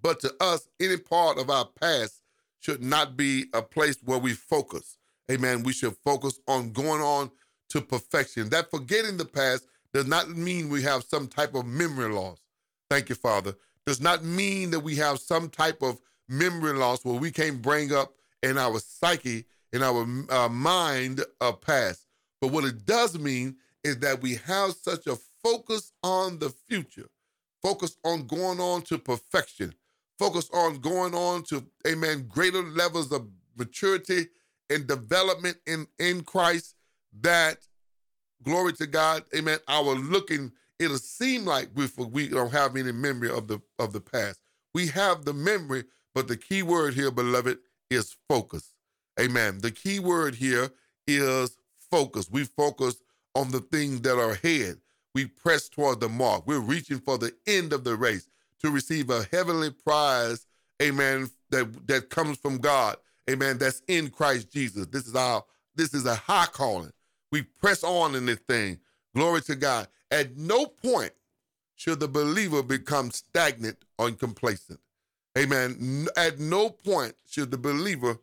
But 0.00 0.20
to 0.20 0.34
us, 0.40 0.68
any 0.80 0.96
part 0.96 1.38
of 1.38 1.50
our 1.50 1.66
past 1.80 2.22
should 2.60 2.82
not 2.82 3.16
be 3.16 3.46
a 3.52 3.62
place 3.62 3.96
where 4.04 4.18
we 4.18 4.32
focus. 4.34 4.96
Amen. 5.30 5.62
We 5.62 5.72
should 5.72 5.96
focus 6.04 6.40
on 6.48 6.72
going 6.72 7.02
on 7.02 7.30
to 7.70 7.80
perfection. 7.80 8.48
That 8.50 8.70
forgetting 8.70 9.16
the 9.16 9.24
past 9.24 9.66
does 9.92 10.06
not 10.06 10.30
mean 10.30 10.68
we 10.68 10.82
have 10.82 11.04
some 11.04 11.26
type 11.28 11.54
of 11.54 11.66
memory 11.66 12.12
loss. 12.12 12.40
Thank 12.90 13.08
you, 13.08 13.14
Father. 13.14 13.54
Does 13.86 14.00
not 14.00 14.24
mean 14.24 14.70
that 14.70 14.80
we 14.80 14.96
have 14.96 15.18
some 15.18 15.48
type 15.48 15.82
of 15.82 16.00
memory 16.28 16.74
loss 16.74 17.04
where 17.04 17.18
we 17.18 17.30
can't 17.30 17.60
bring 17.60 17.92
up 17.92 18.12
in 18.42 18.58
our 18.58 18.78
psyche, 18.78 19.44
in 19.72 19.82
our 19.82 20.06
uh, 20.30 20.48
mind, 20.48 21.24
a 21.40 21.52
past. 21.52 22.06
But 22.40 22.52
what 22.52 22.64
it 22.64 22.84
does 22.86 23.18
mean 23.18 23.56
is 23.84 23.98
that 23.98 24.20
we 24.20 24.36
have 24.46 24.72
such 24.72 25.06
a 25.06 25.16
focus 25.42 25.92
on 26.02 26.38
the 26.38 26.50
future, 26.68 27.08
focus 27.62 27.96
on 28.04 28.26
going 28.26 28.60
on 28.60 28.82
to 28.82 28.98
perfection, 28.98 29.74
focus 30.18 30.48
on 30.52 30.78
going 30.78 31.14
on 31.14 31.42
to, 31.44 31.64
amen, 31.86 32.26
greater 32.28 32.62
levels 32.62 33.12
of 33.12 33.28
maturity 33.56 34.26
and 34.70 34.86
development 34.86 35.56
in, 35.66 35.86
in 35.98 36.22
Christ 36.22 36.74
that, 37.20 37.58
glory 38.42 38.72
to 38.74 38.86
God, 38.86 39.24
amen, 39.34 39.58
our 39.68 39.94
looking, 39.94 40.52
it'll 40.78 40.98
seem 40.98 41.44
like 41.44 41.68
we, 41.74 41.88
we 42.10 42.28
don't 42.28 42.52
have 42.52 42.76
any 42.76 42.92
memory 42.92 43.30
of 43.30 43.48
the 43.48 43.60
of 43.78 43.92
the 43.92 44.00
past. 44.00 44.40
We 44.74 44.88
have 44.88 45.24
the 45.24 45.34
memory, 45.34 45.84
but 46.14 46.28
the 46.28 46.36
key 46.36 46.62
word 46.62 46.94
here, 46.94 47.10
beloved, 47.10 47.58
is 47.90 48.16
focus. 48.28 48.72
Amen. 49.20 49.58
The 49.58 49.70
key 49.70 49.98
word 49.98 50.34
here 50.34 50.70
is 51.06 51.56
focus. 51.90 52.30
We 52.30 52.44
focus 52.44 52.96
on 53.34 53.50
the 53.50 53.60
things 53.60 54.00
that 54.02 54.18
are 54.18 54.32
ahead. 54.32 54.78
We 55.14 55.26
press 55.26 55.68
toward 55.68 56.00
the 56.00 56.08
mark. 56.08 56.46
We're 56.46 56.60
reaching 56.60 57.00
for 57.00 57.18
the 57.18 57.32
end 57.46 57.72
of 57.72 57.84
the 57.84 57.96
race 57.96 58.28
to 58.60 58.70
receive 58.70 59.10
a 59.10 59.26
heavenly 59.30 59.70
prize, 59.70 60.46
amen, 60.80 61.30
that, 61.50 61.86
that 61.86 62.10
comes 62.10 62.38
from 62.38 62.58
God, 62.58 62.96
amen, 63.28 63.58
that's 63.58 63.82
in 63.88 64.10
Christ 64.10 64.50
Jesus. 64.50 64.86
This 64.86 65.06
is 65.06 65.14
our, 65.14 65.44
this 65.74 65.94
is 65.94 66.06
a 66.06 66.14
high 66.14 66.46
calling. 66.46 66.92
We 67.30 67.42
press 67.42 67.82
on 67.82 68.14
in 68.14 68.26
this 68.26 68.38
thing. 68.48 68.78
Glory 69.14 69.42
to 69.42 69.56
God. 69.56 69.88
At 70.10 70.36
no 70.36 70.66
point 70.66 71.12
should 71.74 72.00
the 72.00 72.08
believer 72.08 72.62
become 72.62 73.10
stagnant 73.10 73.78
or 73.98 74.10
complacent. 74.12 74.80
Amen. 75.36 76.06
At 76.16 76.38
no 76.38 76.70
point 76.70 77.14
should 77.26 77.50
the 77.50 77.58
believer 77.58 78.18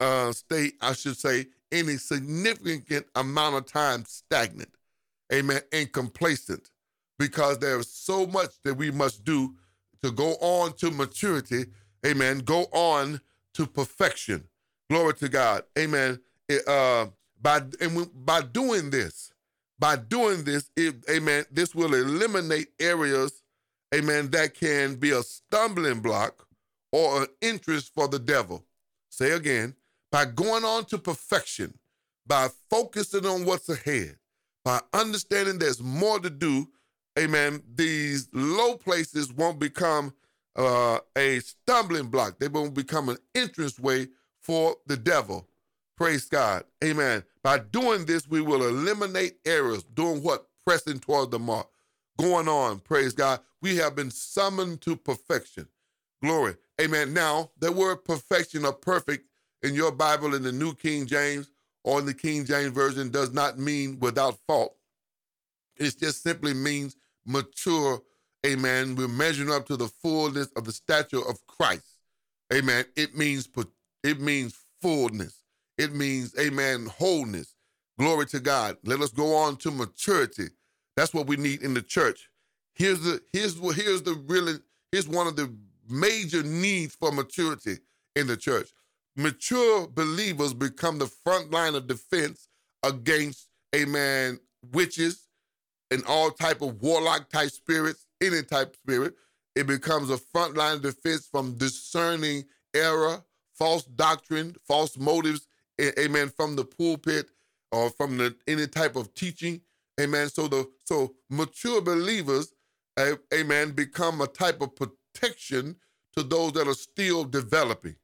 uh, 0.00 0.32
stay, 0.32 0.72
I 0.80 0.94
should 0.94 1.16
say, 1.16 1.46
any 1.70 1.96
significant 1.96 3.06
amount 3.14 3.56
of 3.56 3.66
time 3.66 4.04
stagnant. 4.06 4.70
Amen. 5.32 5.60
And 5.72 5.92
complacent 5.92 6.70
because 7.18 7.58
there's 7.58 7.88
so 7.88 8.26
much 8.26 8.50
that 8.64 8.74
we 8.74 8.90
must 8.90 9.24
do 9.24 9.54
to 10.02 10.10
go 10.10 10.36
on 10.40 10.72
to 10.74 10.90
maturity. 10.90 11.66
Amen. 12.06 12.38
Go 12.38 12.64
on 12.72 13.20
to 13.54 13.66
perfection. 13.66 14.44
Glory 14.90 15.14
to 15.14 15.28
God. 15.28 15.62
Amen. 15.78 16.20
It, 16.48 16.66
uh, 16.68 17.06
by 17.40 17.62
and 17.80 18.08
by 18.24 18.42
doing 18.42 18.90
this, 18.90 19.32
by 19.78 19.96
doing 19.96 20.44
this, 20.44 20.70
it, 20.76 20.96
amen, 21.10 21.44
this 21.50 21.74
will 21.74 21.94
eliminate 21.94 22.68
areas, 22.80 23.42
amen, 23.94 24.30
that 24.30 24.54
can 24.54 24.94
be 24.94 25.10
a 25.10 25.22
stumbling 25.22 26.00
block 26.00 26.46
or 26.92 27.22
an 27.22 27.28
interest 27.40 27.92
for 27.94 28.08
the 28.08 28.18
devil. 28.18 28.64
Say 29.10 29.32
again, 29.32 29.74
by 30.10 30.24
going 30.24 30.64
on 30.64 30.84
to 30.86 30.98
perfection, 30.98 31.78
by 32.26 32.48
focusing 32.70 33.26
on 33.26 33.44
what's 33.44 33.68
ahead, 33.68 34.16
by 34.66 34.80
understanding 34.92 35.60
there's 35.60 35.80
more 35.80 36.18
to 36.18 36.28
do, 36.28 36.66
amen, 37.16 37.62
these 37.76 38.28
low 38.32 38.76
places 38.76 39.32
won't 39.32 39.60
become 39.60 40.12
uh, 40.56 40.98
a 41.16 41.38
stumbling 41.38 42.08
block. 42.08 42.40
They 42.40 42.48
won't 42.48 42.74
become 42.74 43.08
an 43.08 43.18
entrance 43.32 43.78
way 43.78 44.08
for 44.40 44.74
the 44.88 44.96
devil. 44.96 45.46
Praise 45.96 46.24
God. 46.24 46.64
Amen. 46.82 47.22
By 47.44 47.58
doing 47.60 48.06
this, 48.06 48.28
we 48.28 48.40
will 48.40 48.66
eliminate 48.66 49.36
errors. 49.46 49.84
Doing 49.84 50.20
what? 50.24 50.48
Pressing 50.66 50.98
toward 50.98 51.30
the 51.30 51.38
mark. 51.38 51.68
Going 52.18 52.48
on. 52.48 52.80
Praise 52.80 53.12
God. 53.12 53.38
We 53.62 53.76
have 53.76 53.94
been 53.94 54.10
summoned 54.10 54.80
to 54.80 54.96
perfection. 54.96 55.68
Glory. 56.20 56.56
Amen. 56.80 57.14
Now, 57.14 57.52
the 57.60 57.70
word 57.70 58.04
perfection 58.04 58.64
or 58.64 58.72
perfect 58.72 59.28
in 59.62 59.74
your 59.74 59.92
Bible 59.92 60.34
in 60.34 60.42
the 60.42 60.50
New 60.50 60.74
King 60.74 61.06
James 61.06 61.52
or 61.86 62.00
in 62.00 62.04
the 62.04 62.12
King 62.12 62.44
James 62.44 62.72
Version 62.72 63.10
does 63.10 63.32
not 63.32 63.58
mean 63.58 63.98
without 64.00 64.38
fault. 64.46 64.74
It 65.76 65.96
just 65.98 66.22
simply 66.22 66.52
means 66.52 66.96
mature. 67.24 68.02
Amen. 68.44 68.96
We're 68.96 69.08
measuring 69.08 69.52
up 69.52 69.66
to 69.66 69.76
the 69.76 69.88
fullness 69.88 70.48
of 70.56 70.64
the 70.64 70.72
stature 70.72 71.26
of 71.26 71.46
Christ. 71.46 71.86
Amen. 72.52 72.84
It 72.96 73.16
means 73.16 73.48
it 74.02 74.20
means 74.20 74.58
fullness. 74.82 75.40
It 75.78 75.94
means, 75.94 76.34
amen, 76.38 76.86
wholeness. 76.86 77.54
Glory 77.98 78.26
to 78.26 78.40
God. 78.40 78.76
Let 78.84 79.00
us 79.00 79.10
go 79.10 79.34
on 79.34 79.56
to 79.58 79.70
maturity. 79.70 80.48
That's 80.96 81.14
what 81.14 81.26
we 81.26 81.36
need 81.36 81.62
in 81.62 81.74
the 81.74 81.82
church. 81.82 82.28
Here's 82.74 83.00
the 83.00 83.20
here's 83.32 83.58
here's 83.74 84.02
the 84.02 84.14
really 84.26 84.54
here's 84.92 85.08
one 85.08 85.26
of 85.26 85.36
the 85.36 85.54
major 85.88 86.42
needs 86.42 86.94
for 86.94 87.12
maturity 87.12 87.78
in 88.16 88.26
the 88.26 88.36
church. 88.36 88.70
Mature 89.16 89.86
believers 89.88 90.52
become 90.52 90.98
the 90.98 91.06
front 91.06 91.50
line 91.50 91.74
of 91.74 91.86
defense 91.86 92.48
against, 92.82 93.48
amen, 93.74 94.38
witches 94.72 95.26
and 95.90 96.04
all 96.06 96.30
type 96.30 96.60
of 96.62 96.82
warlock 96.82 97.30
type 97.30 97.50
spirits, 97.50 98.06
any 98.22 98.42
type 98.42 98.70
of 98.70 98.76
spirit. 98.76 99.14
It 99.54 99.66
becomes 99.66 100.10
a 100.10 100.18
front 100.18 100.56
line 100.56 100.76
of 100.76 100.82
defense 100.82 101.26
from 101.30 101.56
discerning 101.56 102.44
error, 102.74 103.24
false 103.54 103.84
doctrine, 103.84 104.54
false 104.66 104.98
motives, 104.98 105.46
amen, 105.80 106.30
from 106.36 106.56
the 106.56 106.64
pulpit 106.64 107.30
or 107.72 107.90
from 107.90 108.18
the 108.18 108.36
any 108.46 108.66
type 108.66 108.96
of 108.96 109.14
teaching. 109.14 109.60
Amen. 109.98 110.28
So 110.28 110.46
the 110.46 110.68
so 110.84 111.14
mature 111.30 111.80
believers, 111.80 112.52
amen, 113.32 113.70
become 113.72 114.20
a 114.20 114.26
type 114.26 114.60
of 114.60 114.76
protection 114.76 115.76
to 116.16 116.22
those 116.22 116.52
that 116.52 116.68
are 116.68 116.74
still 116.74 117.24
developing. 117.24 117.96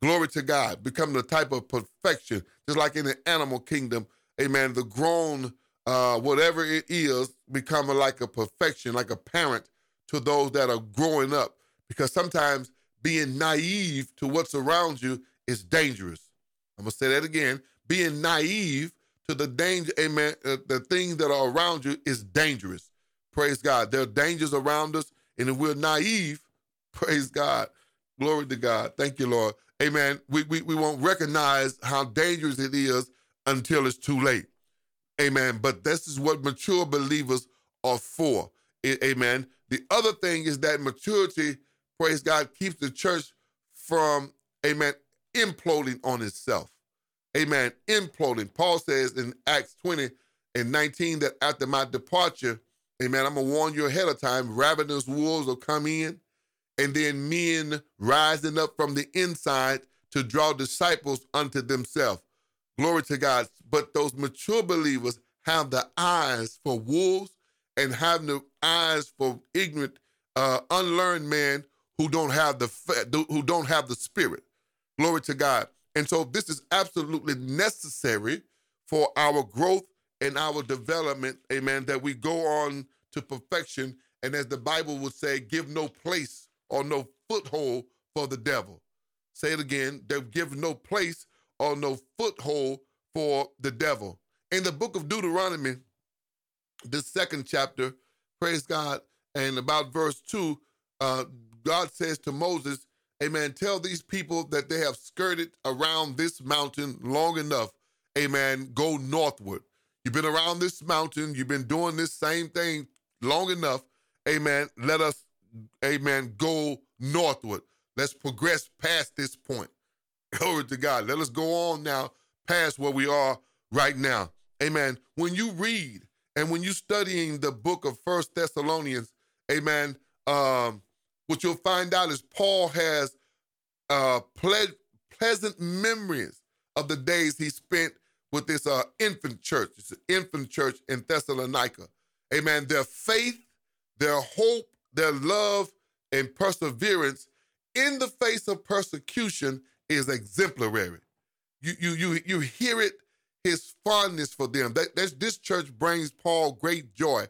Glory 0.00 0.28
to 0.28 0.42
God. 0.42 0.82
Become 0.82 1.12
the 1.12 1.22
type 1.22 1.52
of 1.52 1.68
perfection, 1.68 2.42
just 2.68 2.78
like 2.78 2.96
in 2.96 3.04
the 3.04 3.16
animal 3.26 3.58
kingdom. 3.58 4.06
Amen. 4.40 4.72
The 4.72 4.84
grown, 4.84 5.52
uh, 5.86 6.20
whatever 6.20 6.64
it 6.64 6.84
is, 6.88 7.34
become 7.50 7.88
like 7.88 8.20
a 8.20 8.28
perfection, 8.28 8.94
like 8.94 9.10
a 9.10 9.16
parent 9.16 9.64
to 10.08 10.20
those 10.20 10.52
that 10.52 10.70
are 10.70 10.78
growing 10.78 11.32
up. 11.32 11.56
Because 11.88 12.12
sometimes 12.12 12.70
being 13.02 13.38
naive 13.38 14.14
to 14.16 14.28
what's 14.28 14.54
around 14.54 15.02
you 15.02 15.22
is 15.46 15.64
dangerous. 15.64 16.20
I'm 16.78 16.84
gonna 16.84 16.92
say 16.92 17.08
that 17.08 17.24
again. 17.24 17.60
Being 17.88 18.20
naive 18.20 18.92
to 19.26 19.34
the 19.34 19.46
danger, 19.46 19.92
amen, 19.98 20.34
uh, 20.44 20.58
the 20.68 20.80
things 20.80 21.16
that 21.16 21.30
are 21.30 21.48
around 21.48 21.84
you 21.84 21.96
is 22.06 22.22
dangerous. 22.22 22.90
Praise 23.32 23.58
God. 23.58 23.90
There 23.90 24.02
are 24.02 24.06
dangers 24.06 24.54
around 24.54 24.94
us, 24.94 25.10
and 25.38 25.48
if 25.48 25.56
we're 25.56 25.74
naive, 25.74 26.40
praise 26.92 27.30
God. 27.30 27.68
Glory 28.20 28.46
to 28.46 28.56
God. 28.56 28.92
Thank 28.96 29.18
you, 29.18 29.26
Lord. 29.26 29.54
Amen. 29.82 30.20
We, 30.28 30.42
we, 30.44 30.62
we 30.62 30.74
won't 30.74 31.00
recognize 31.00 31.78
how 31.82 32.04
dangerous 32.04 32.58
it 32.58 32.74
is 32.74 33.10
until 33.46 33.86
it's 33.86 33.98
too 33.98 34.20
late. 34.20 34.46
Amen. 35.20 35.58
But 35.60 35.84
this 35.84 36.08
is 36.08 36.18
what 36.18 36.42
mature 36.44 36.84
believers 36.84 37.46
are 37.84 37.98
for. 37.98 38.50
Amen. 38.86 39.46
The 39.68 39.80
other 39.90 40.12
thing 40.12 40.44
is 40.44 40.58
that 40.60 40.80
maturity, 40.80 41.56
praise 41.98 42.22
God, 42.22 42.54
keeps 42.54 42.76
the 42.76 42.90
church 42.90 43.32
from, 43.74 44.32
amen, 44.64 44.94
imploding 45.34 46.00
on 46.04 46.22
itself. 46.22 46.70
Amen. 47.36 47.72
Imploding. 47.88 48.52
Paul 48.52 48.78
says 48.78 49.12
in 49.12 49.34
Acts 49.46 49.74
20 49.82 50.10
and 50.54 50.72
19 50.72 51.20
that 51.20 51.34
after 51.42 51.66
my 51.66 51.84
departure, 51.84 52.60
amen, 53.02 53.26
I'm 53.26 53.34
going 53.34 53.46
to 53.46 53.52
warn 53.52 53.74
you 53.74 53.86
ahead 53.86 54.08
of 54.08 54.20
time, 54.20 54.56
ravenous 54.56 55.06
wolves 55.06 55.46
will 55.46 55.56
come 55.56 55.86
in, 55.86 56.18
and 56.78 56.94
then 56.94 57.28
men 57.28 57.82
rising 57.98 58.58
up 58.58 58.74
from 58.76 58.94
the 58.94 59.06
inside 59.14 59.80
to 60.12 60.22
draw 60.22 60.52
disciples 60.52 61.26
unto 61.34 61.60
themselves. 61.60 62.22
Glory 62.78 63.02
to 63.02 63.18
God. 63.18 63.48
But 63.68 63.92
those 63.92 64.14
mature 64.14 64.62
believers 64.62 65.18
have 65.42 65.70
the 65.70 65.86
eyes 65.96 66.58
for 66.64 66.78
wolves 66.78 67.32
and 67.76 67.94
have 67.94 68.24
the 68.26 68.40
eyes 68.62 69.12
for 69.18 69.40
ignorant, 69.52 69.98
uh, 70.36 70.60
unlearned 70.70 71.28
men 71.28 71.64
who 71.98 72.08
don't 72.08 72.30
have 72.30 72.58
the 72.58 73.26
who 73.28 73.42
don't 73.42 73.66
have 73.66 73.88
the 73.88 73.94
spirit. 73.94 74.44
Glory 74.98 75.20
to 75.22 75.34
God. 75.34 75.66
And 75.94 76.08
so 76.08 76.24
this 76.24 76.48
is 76.48 76.62
absolutely 76.70 77.34
necessary 77.34 78.42
for 78.86 79.08
our 79.16 79.42
growth 79.42 79.84
and 80.20 80.38
our 80.38 80.62
development, 80.62 81.38
amen, 81.52 81.84
that 81.86 82.02
we 82.02 82.14
go 82.14 82.46
on 82.46 82.86
to 83.12 83.22
perfection. 83.22 83.96
And 84.22 84.34
as 84.34 84.46
the 84.46 84.56
Bible 84.56 84.98
would 84.98 85.14
say, 85.14 85.40
give 85.40 85.68
no 85.68 85.88
place 85.88 86.47
or 86.70 86.84
no 86.84 87.08
foothold 87.28 87.84
for 88.14 88.26
the 88.26 88.36
devil. 88.36 88.82
Say 89.32 89.52
it 89.52 89.60
again, 89.60 90.02
They've 90.06 90.30
given 90.30 90.60
no 90.60 90.74
place 90.74 91.26
or 91.58 91.76
no 91.76 91.98
foothold 92.18 92.80
for 93.14 93.48
the 93.60 93.70
devil. 93.70 94.18
In 94.50 94.62
the 94.64 94.72
book 94.72 94.96
of 94.96 95.08
Deuteronomy, 95.08 95.76
the 96.84 97.02
second 97.02 97.46
chapter, 97.46 97.94
praise 98.40 98.62
God, 98.62 99.00
and 99.34 99.58
about 99.58 99.92
verse 99.92 100.20
2, 100.20 100.58
uh, 101.00 101.24
God 101.64 101.92
says 101.92 102.18
to 102.20 102.32
Moses, 102.32 102.86
Amen. 103.22 103.52
Tell 103.52 103.80
these 103.80 104.00
people 104.02 104.44
that 104.48 104.68
they 104.68 104.78
have 104.78 104.96
skirted 104.96 105.50
around 105.64 106.16
this 106.16 106.40
mountain 106.40 106.98
long 107.02 107.36
enough. 107.36 107.70
Amen. 108.16 108.70
Go 108.74 108.96
northward. 108.96 109.62
You've 110.04 110.14
been 110.14 110.24
around 110.24 110.60
this 110.60 110.82
mountain. 110.82 111.34
You've 111.34 111.48
been 111.48 111.66
doing 111.66 111.96
this 111.96 112.12
same 112.12 112.48
thing 112.48 112.86
long 113.20 113.50
enough. 113.50 113.82
Amen. 114.28 114.68
Let 114.78 115.00
us, 115.00 115.24
amen, 115.84 116.34
go 116.36 116.80
northward. 116.98 117.62
Let's 117.96 118.14
progress 118.14 118.70
past 118.80 119.16
this 119.16 119.36
point. 119.36 119.70
Glory 120.32 120.64
to 120.64 120.76
God. 120.76 121.06
Let 121.06 121.18
us 121.18 121.30
go 121.30 121.72
on 121.72 121.82
now 121.82 122.12
past 122.46 122.78
where 122.78 122.90
we 122.90 123.06
are 123.06 123.38
right 123.72 123.96
now. 123.96 124.32
Amen. 124.62 124.98
When 125.14 125.34
you 125.34 125.52
read 125.52 126.02
and 126.36 126.50
when 126.50 126.62
you're 126.62 126.72
studying 126.72 127.38
the 127.38 127.52
book 127.52 127.84
of 127.84 127.98
First 128.04 128.34
Thessalonians, 128.34 129.12
amen, 129.50 129.96
um, 130.26 130.82
what 131.26 131.42
you'll 131.42 131.54
find 131.54 131.94
out 131.94 132.10
is 132.10 132.22
Paul 132.22 132.68
has 132.68 133.16
uh, 133.90 134.20
pled, 134.36 134.74
pleasant 135.16 135.60
memories 135.60 136.40
of 136.76 136.88
the 136.88 136.96
days 136.96 137.38
he 137.38 137.50
spent 137.50 137.92
with 138.32 138.46
this 138.46 138.66
uh, 138.66 138.82
infant 138.98 139.42
church, 139.42 139.70
this 139.76 139.92
infant 140.08 140.50
church 140.50 140.78
in 140.88 141.04
Thessalonica. 141.08 141.88
Amen. 142.34 142.66
Their 142.66 142.84
faith, 142.84 143.38
their 143.98 144.20
hope, 144.20 144.66
their 144.98 145.12
love, 145.12 145.70
and 146.10 146.34
perseverance 146.34 147.28
in 147.74 147.98
the 147.98 148.08
face 148.08 148.48
of 148.48 148.64
persecution 148.64 149.62
is 149.88 150.08
exemplary. 150.08 150.98
You 151.60 151.74
you 151.78 151.90
you 151.92 152.20
you 152.26 152.40
hear 152.40 152.80
it, 152.80 152.94
his 153.44 153.74
fondness 153.84 154.34
for 154.34 154.48
them. 154.48 154.74
That 154.74 154.96
this 155.18 155.38
church 155.38 155.72
brings 155.72 156.10
Paul 156.10 156.52
great 156.52 156.94
joy, 156.94 157.26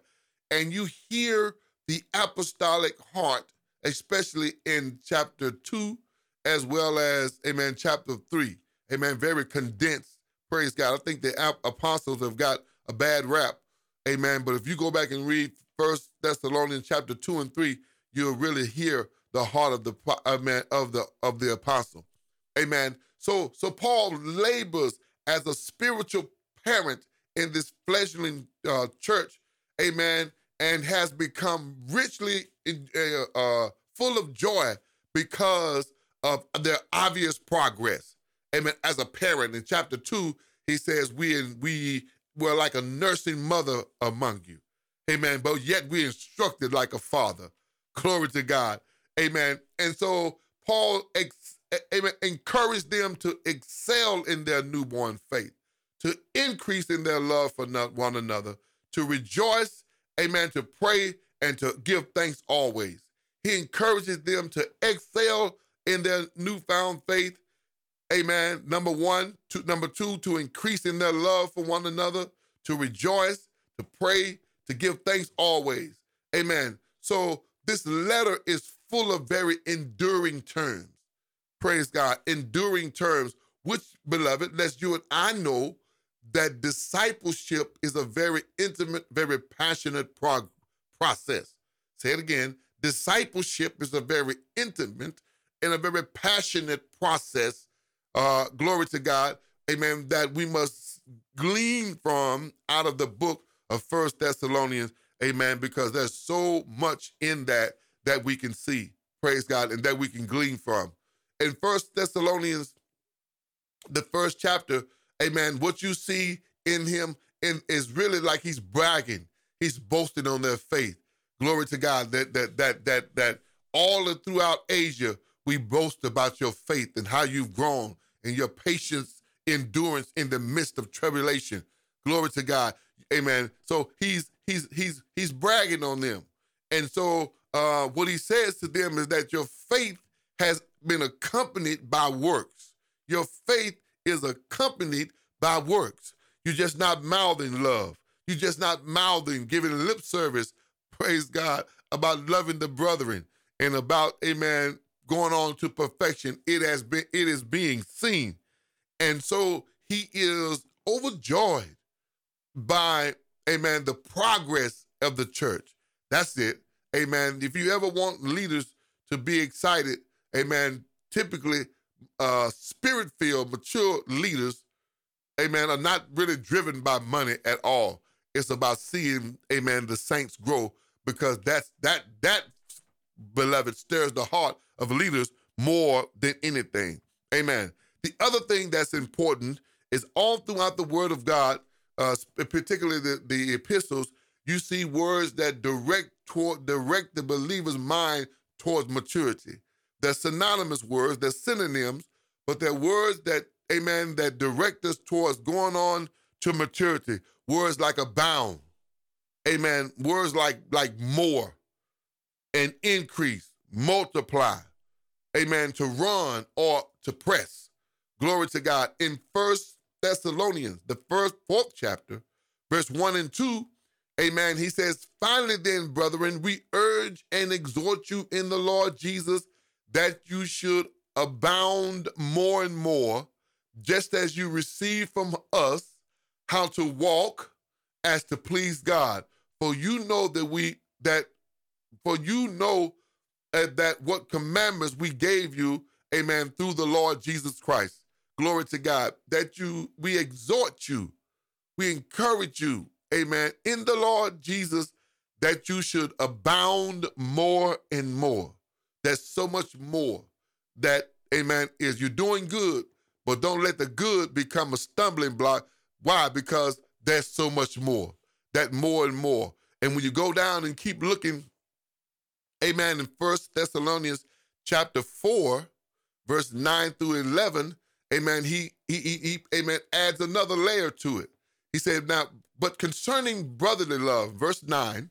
and 0.51 0.73
you 0.73 0.89
hear 1.09 1.57
the 1.89 2.03
apostolic 2.15 2.95
heart, 3.15 3.53
especially 3.85 4.53
in 4.65 4.99
chapter 5.05 5.51
two, 5.51 5.99
as 6.45 6.65
well 6.65 6.99
as 6.99 7.41
amen, 7.47 7.75
chapter 7.77 8.15
three. 8.31 8.57
Amen. 8.93 9.19
Very 9.19 9.45
condensed. 9.45 10.19
Praise 10.51 10.73
God. 10.73 10.95
I 10.95 11.03
think 11.05 11.21
the 11.21 11.55
apostles 11.65 12.21
have 12.21 12.37
got 12.37 12.61
a 12.89 12.93
bad 12.95 13.27
rap. 13.27 13.57
Amen. 14.09 14.43
But 14.45 14.55
if 14.55 14.67
you 14.67 14.77
go 14.77 14.91
back 14.91 15.11
and 15.11 15.27
read 15.27 15.53
First 15.79 16.11
Thessalonians 16.23 16.87
chapter 16.89 17.15
two 17.15 17.41
and 17.41 17.55
three, 17.55 17.79
you'll 18.13 18.35
really 18.35 18.67
hear 18.67 19.09
the 19.33 19.45
heart 19.45 19.73
of 19.73 19.85
the 19.85 19.95
amen, 20.27 20.63
of 20.73 20.93
the 20.93 21.05
of 21.23 21.39
the 21.39 21.53
apostle. 21.53 22.05
Amen. 22.59 22.97
So 23.19 23.53
so 23.55 23.71
Paul 23.71 24.17
labors 24.17 24.99
as 25.27 25.47
a 25.47 25.55
spiritual 25.55 26.29
parent 26.65 27.05
in 27.37 27.53
this 27.53 27.73
fledgling 27.87 28.49
uh, 28.69 28.89
church. 29.01 29.41
Amen. 29.81 30.33
And 30.61 30.83
has 30.85 31.13
become 31.13 31.77
richly 31.91 32.47
uh, 32.67 33.39
uh, 33.39 33.69
full 33.95 34.19
of 34.19 34.35
joy 34.35 34.75
because 35.15 35.93
of 36.25 36.45
their 36.63 36.79
obvious 36.93 37.39
progress. 37.39 38.17
Amen. 38.55 38.73
As 38.83 38.99
a 38.99 39.05
parent, 39.05 39.55
in 39.55 39.63
chapter 39.65 39.97
two, 39.97 40.35
he 40.67 40.77
says, 40.77 41.13
"We 41.13 41.39
and 41.39 41.63
we 41.63 42.07
were 42.37 42.55
like 42.55 42.75
a 42.75 42.83
nursing 42.83 43.41
mother 43.41 43.83
among 44.01 44.41
you." 44.47 44.59
Amen. 45.11 45.41
But 45.43 45.63
yet 45.63 45.89
we 45.89 46.05
instructed 46.05 46.73
like 46.73 46.93
a 46.93 46.99
father. 46.99 47.51
Glory 47.95 48.29
to 48.29 48.43
God. 48.43 48.81
Amen. 49.19 49.59
And 49.79 49.97
so 49.97 50.39
Paul 50.67 51.03
ex- 51.15 51.57
amen, 51.95 52.13
encouraged 52.23 52.91
them 52.91 53.17
to 53.17 53.39
excel 53.45 54.23
in 54.25 54.45
their 54.45 54.63
newborn 54.63 55.19
faith, 55.31 55.53
to 56.01 56.17
increase 56.35 56.91
in 56.91 57.05
their 57.05 57.21
love 57.21 57.53
for 57.53 57.67
one 57.67 58.17
another, 58.17 58.57
to 58.93 59.05
rejoice, 59.05 59.85
amen, 60.21 60.51
to 60.51 60.63
pray 60.63 61.15
and 61.41 61.59
to 61.59 61.81
give 61.85 62.07
thanks 62.15 62.43
always. 62.49 63.03
He 63.45 63.59
encourages 63.59 64.23
them 64.23 64.49
to 64.51 64.69
excel 64.83 65.57
in 65.87 66.03
their 66.03 66.27
newfound 66.37 67.03
faith. 67.09 67.39
Amen. 68.13 68.63
Number 68.67 68.91
one, 68.91 69.37
to 69.51 69.63
number 69.67 69.89
two, 69.89 70.19
to 70.19 70.39
increase 70.39 70.87
in 70.87 70.99
their 70.99 71.13
love 71.13 71.53
for 71.53 71.63
one 71.63 71.87
another, 71.87 72.27
to 72.65 72.77
rejoice, 72.77 73.49
to 73.79 73.87
pray, 74.01 74.39
to 74.69 74.75
give 74.75 75.01
thanks 75.03 75.31
always. 75.37 75.99
Amen. 76.35 76.79
So 77.01 77.43
this 77.67 77.87
letter 77.87 78.39
is 78.47 78.73
full 78.91 79.13
of 79.13 79.29
very 79.29 79.57
enduring 79.67 80.43
terms. 80.43 80.89
Praise 81.61 81.89
God. 81.89 82.19
Enduring 82.27 82.93
terms, 82.93 83.35
which, 83.63 83.83
beloved, 84.09 84.57
lest 84.57 84.81
you 84.81 84.95
and 84.95 85.03
I 85.11 85.33
know 85.33 85.77
that 86.33 86.61
discipleship 86.61 87.79
is 87.83 87.97
a 87.97 88.05
very 88.05 88.43
intimate, 88.59 89.07
very 89.11 89.39
passionate 89.39 90.15
prog- 90.17 90.51
process. 91.01 91.55
Say 91.97 92.13
it 92.13 92.19
again. 92.19 92.57
Discipleship 92.81 93.83
is 93.83 93.93
a 93.95 94.01
very 94.01 94.37
intimate 94.57 95.21
and 95.63 95.73
a 95.73 95.79
very 95.79 96.05
passionate 96.05 96.83
process. 96.99 97.67
Uh, 98.15 98.47
glory 98.57 98.87
to 98.87 98.99
God. 98.99 99.39
Amen. 99.71 100.07
That 100.09 100.33
we 100.33 100.47
must 100.47 101.01
glean 101.37 101.97
from 101.97 102.53
out 102.69 102.87
of 102.87 102.99
the 102.99 103.07
book 103.07 103.43
of 103.71 103.83
First 103.83 104.19
Thessalonians. 104.19 104.93
Amen. 105.23 105.59
Because 105.59 105.93
there's 105.93 106.15
so 106.15 106.65
much 106.69 107.13
in 107.21 107.45
that 107.47 107.75
that 108.05 108.25
we 108.25 108.37
can 108.37 108.53
see. 108.53 108.91
Praise 109.21 109.45
God. 109.45 109.73
And 109.73 109.83
that 109.85 109.99
we 109.99 110.09
can 110.09 110.27
glean 110.27 110.57
from. 110.57 110.93
In 111.41 111.57
First 111.61 111.95
Thessalonians, 111.95 112.75
the 113.91 114.03
first 114.03 114.39
chapter, 114.39 114.83
amen, 115.23 115.59
what 115.61 115.83
you 115.83 115.95
see 115.95 116.39
in 116.67 116.87
him 116.87 117.17
in, 117.43 117.63
is 117.69 117.93
really 117.93 118.21
like 118.21 118.41
he's 118.41 118.61
bragging. 118.61 119.27
He's 119.61 119.79
boasting 119.79 120.27
on 120.27 120.43
their 120.43 120.57
faith. 120.57 120.97
Glory 121.41 121.67
to 121.67 121.79
God 121.79 122.11
that 122.13 122.35
that 122.35 122.57
that 122.57 122.85
that 122.85 123.15
that 123.15 123.39
all 123.73 124.13
throughout 124.15 124.59
Asia 124.69 125.17
we 125.47 125.57
boast 125.57 126.05
about 126.05 126.41
your 126.41 126.53
faith 126.53 126.97
and 126.97 127.07
how 127.07 127.23
you've 127.23 127.55
grown 127.55 127.97
and 128.25 128.37
your 128.37 128.49
patience, 128.49 129.23
endurance 129.47 130.13
in 130.17 130.29
the 130.29 130.39
midst 130.39 130.79
of 130.79 130.91
tribulation. 130.91 131.65
Glory 132.05 132.31
to 132.31 132.43
God. 132.43 132.75
Amen. 133.13 133.51
So 133.65 133.91
he's 134.01 134.31
he's 134.47 134.69
he's 134.73 135.03
he's 135.17 135.33
bragging 135.33 135.83
on 135.83 136.01
them. 136.01 136.25
And 136.71 136.91
so 136.91 137.33
uh, 137.55 137.87
what 137.89 138.09
he 138.09 138.19
says 138.19 138.57
to 138.59 138.69
them 138.69 138.99
is 138.99 139.09
that 139.09 139.33
your 139.33 139.47
faith 139.71 139.99
has 140.39 140.63
been 140.87 141.03
accompanied 141.03 141.91
by 141.91 142.09
works. 142.09 142.75
Your 143.09 143.25
faith 143.47 143.77
is 144.05 144.23
accompanied 144.23 145.11
by 145.41 145.59
works. 145.59 146.15
You're 146.45 146.55
just 146.55 146.79
not 146.79 147.03
mouthing 147.03 147.63
love. 147.63 147.99
You're 148.27 148.37
just 148.37 148.61
not 148.61 148.87
mouthing, 148.87 149.47
giving 149.47 149.73
lip 149.73 150.03
service, 150.03 150.53
praise 150.91 151.25
God, 151.25 151.65
about 151.91 152.29
loving 152.29 152.59
the 152.59 152.69
brethren 152.69 153.25
and 153.59 153.75
about, 153.75 154.15
amen, 154.25 154.79
going 155.07 155.33
on 155.33 155.57
to 155.57 155.71
perfection. 155.71 156.39
It 156.47 156.63
has 156.63 156.83
been, 156.83 157.05
it 157.13 157.27
is 157.27 157.43
being 157.43 157.83
seen. 157.83 158.37
And 159.01 159.23
so 159.23 159.65
he 159.89 160.09
is 160.13 160.67
overjoyed 160.87 161.77
by, 162.67 163.15
amen, 163.49 163.85
the 163.85 163.95
progress 163.95 164.87
of 165.01 165.17
the 165.17 165.25
church. 165.25 165.75
That's 166.11 166.37
it. 166.39 166.61
Amen. 166.97 167.39
If 167.43 167.57
you 167.57 167.73
ever 167.73 167.89
want 167.89 168.23
leaders 168.23 168.75
to 169.11 169.19
be 169.19 169.41
excited, 169.41 169.99
amen, 170.37 170.85
typically 171.11 171.63
uh, 172.19 172.51
spirit 172.51 173.11
filled, 173.19 173.51
mature 173.51 174.01
leaders, 174.07 174.65
amen, 175.41 175.71
are 175.71 175.77
not 175.77 176.07
really 176.15 176.37
driven 176.37 176.81
by 176.81 176.99
money 176.99 177.35
at 177.45 177.59
all. 177.63 178.03
It's 178.35 178.51
about 178.51 178.79
seeing, 178.79 179.39
amen, 179.53 179.87
the 179.87 179.97
saints 179.97 180.37
grow 180.37 180.73
because 181.05 181.39
that's 181.41 181.73
that 181.83 182.03
that 182.21 182.43
beloved 183.35 183.77
stirs 183.77 184.13
the 184.13 184.25
heart 184.25 184.57
of 184.79 184.91
leaders 184.91 185.31
more 185.57 186.07
than 186.19 186.35
anything. 186.43 187.01
Amen. 187.35 187.73
The 188.03 188.13
other 188.21 188.41
thing 188.41 188.71
that's 188.71 188.95
important 188.95 189.61
is 189.91 190.07
all 190.15 190.39
throughout 190.39 190.77
the 190.77 190.85
Word 190.85 191.11
of 191.11 191.25
God, 191.25 191.61
uh, 191.99 192.17
particularly 192.37 193.01
the, 193.01 193.21
the 193.27 193.55
epistles, 193.55 194.09
you 194.47 194.59
see 194.59 194.85
words 194.85 195.33
that 195.35 195.63
direct 195.63 196.11
toward 196.27 196.65
direct 196.65 197.15
the 197.15 197.23
believer's 197.23 197.79
mind 197.79 198.29
towards 198.59 198.89
maturity. 198.89 199.59
They're 200.01 200.15
synonymous 200.15 200.85
words, 200.85 201.19
they're 201.19 201.31
synonyms, 201.31 202.05
but 202.47 202.61
they're 202.61 202.73
words 202.73 203.21
that, 203.23 203.47
amen, 203.73 204.17
that 204.17 204.39
direct 204.39 204.85
us 204.85 204.97
towards 204.97 205.39
going 205.39 205.77
on 205.77 206.09
to 206.43 206.53
maturity. 206.53 207.19
Words 207.47 207.81
like 207.81 207.99
abound, 207.99 208.61
amen. 209.47 209.93
Words 209.99 210.35
like 210.35 210.61
like 210.71 210.99
more 210.99 211.57
and 212.55 212.75
increase, 212.83 213.51
multiply, 213.73 214.59
amen, 215.37 215.73
to 215.73 215.87
run 215.87 216.47
or 216.57 216.83
to 217.05 217.13
press. 217.13 217.71
Glory 218.21 218.49
to 218.49 218.61
God. 218.61 218.91
In 219.01 219.19
First 219.35 219.78
Thessalonians, 220.03 220.81
the 220.87 220.99
first 221.09 221.35
fourth 221.49 221.75
chapter, 221.75 222.23
verse 222.71 222.91
1 222.91 223.17
and 223.17 223.33
2, 223.33 223.67
amen, 224.21 224.57
he 224.57 224.69
says, 224.69 225.07
Finally, 225.21 225.57
then, 225.57 225.89
brethren, 225.89 226.43
we 226.43 226.61
urge 226.73 227.25
and 227.33 227.53
exhort 227.53 228.11
you 228.11 228.29
in 228.31 228.49
the 228.49 228.59
Lord 228.59 228.97
Jesus 228.97 229.43
that 229.93 230.21
you 230.27 230.45
should 230.45 230.87
abound 231.17 232.09
more 232.17 232.63
and 232.63 232.77
more, 232.77 233.27
just 233.81 234.15
as 234.15 234.37
you 234.37 234.49
receive 234.49 235.09
from 235.11 235.37
us 235.53 235.95
how 236.49 236.67
to 236.67 236.85
walk 236.85 237.53
as 238.05 238.25
to 238.25 238.37
please 238.37 238.81
God. 238.81 239.25
For 239.61 239.75
you 239.75 240.05
know 240.05 240.29
that 240.29 240.45
we 240.45 240.77
that 241.03 241.25
for 242.05 242.17
you 242.17 242.49
know 242.49 242.95
uh, 243.53 243.67
that 243.77 244.01
what 244.03 244.31
commandments 244.31 244.97
we 244.97 245.11
gave 245.11 245.57
you, 245.57 245.85
amen, 246.15 246.51
through 246.57 246.75
the 246.75 246.87
Lord 246.87 247.21
Jesus 247.21 247.61
Christ. 247.61 247.98
Glory 248.39 248.65
to 248.67 248.79
God. 248.79 249.13
That 249.29 249.59
you 249.59 249.91
we 249.99 250.17
exhort 250.17 250.89
you, 250.89 251.13
we 251.77 251.91
encourage 251.93 252.61
you, 252.61 252.87
amen, 253.13 253.53
in 253.65 253.85
the 253.85 253.97
Lord 253.97 254.41
Jesus 254.41 254.93
that 255.41 255.69
you 255.69 255.83
should 255.83 256.13
abound 256.19 257.07
more 257.17 257.79
and 257.93 258.15
more. 258.15 258.55
There's 259.05 259.23
so 259.23 259.47
much 259.47 259.77
more 259.77 260.25
that, 260.79 261.05
amen, 261.33 261.69
is 261.79 262.01
you're 262.01 262.11
doing 262.11 262.47
good, 262.47 262.85
but 263.25 263.41
don't 263.41 263.63
let 263.63 263.79
the 263.79 263.87
good 263.87 264.35
become 264.35 264.73
a 264.73 264.77
stumbling 264.77 265.37
block. 265.37 265.69
Why? 266.03 266.29
Because 266.29 266.81
there's 267.05 267.27
so 267.27 267.51
much 267.51 267.79
more, 267.79 268.15
that 268.55 268.73
more 268.73 269.05
and 269.05 269.17
more. 269.17 269.55
And 269.81 269.95
when 269.95 270.05
you 270.05 270.11
go 270.11 270.33
down 270.33 270.65
and 270.65 270.77
keep 270.77 271.03
looking, 271.03 271.45
amen, 272.63 272.99
in 272.99 273.09
First 273.19 273.55
Thessalonians 273.55 274.25
chapter 274.65 275.03
4, 275.03 275.69
verse 276.27 276.53
9 276.53 276.91
through 276.93 277.15
11, 277.15 277.77
amen, 278.13 278.45
he, 278.45 278.71
he, 278.87 278.97
he, 278.97 279.17
he, 279.19 279.39
amen, 279.55 279.79
adds 279.93 280.21
another 280.21 280.57
layer 280.57 280.91
to 280.91 281.19
it. 281.19 281.31
He 281.73 281.79
said, 281.79 282.09
now, 282.09 282.25
but 282.59 282.79
concerning 282.79 283.57
brotherly 283.57 283.99
love, 283.99 284.35
verse 284.35 284.63
9, 284.63 285.11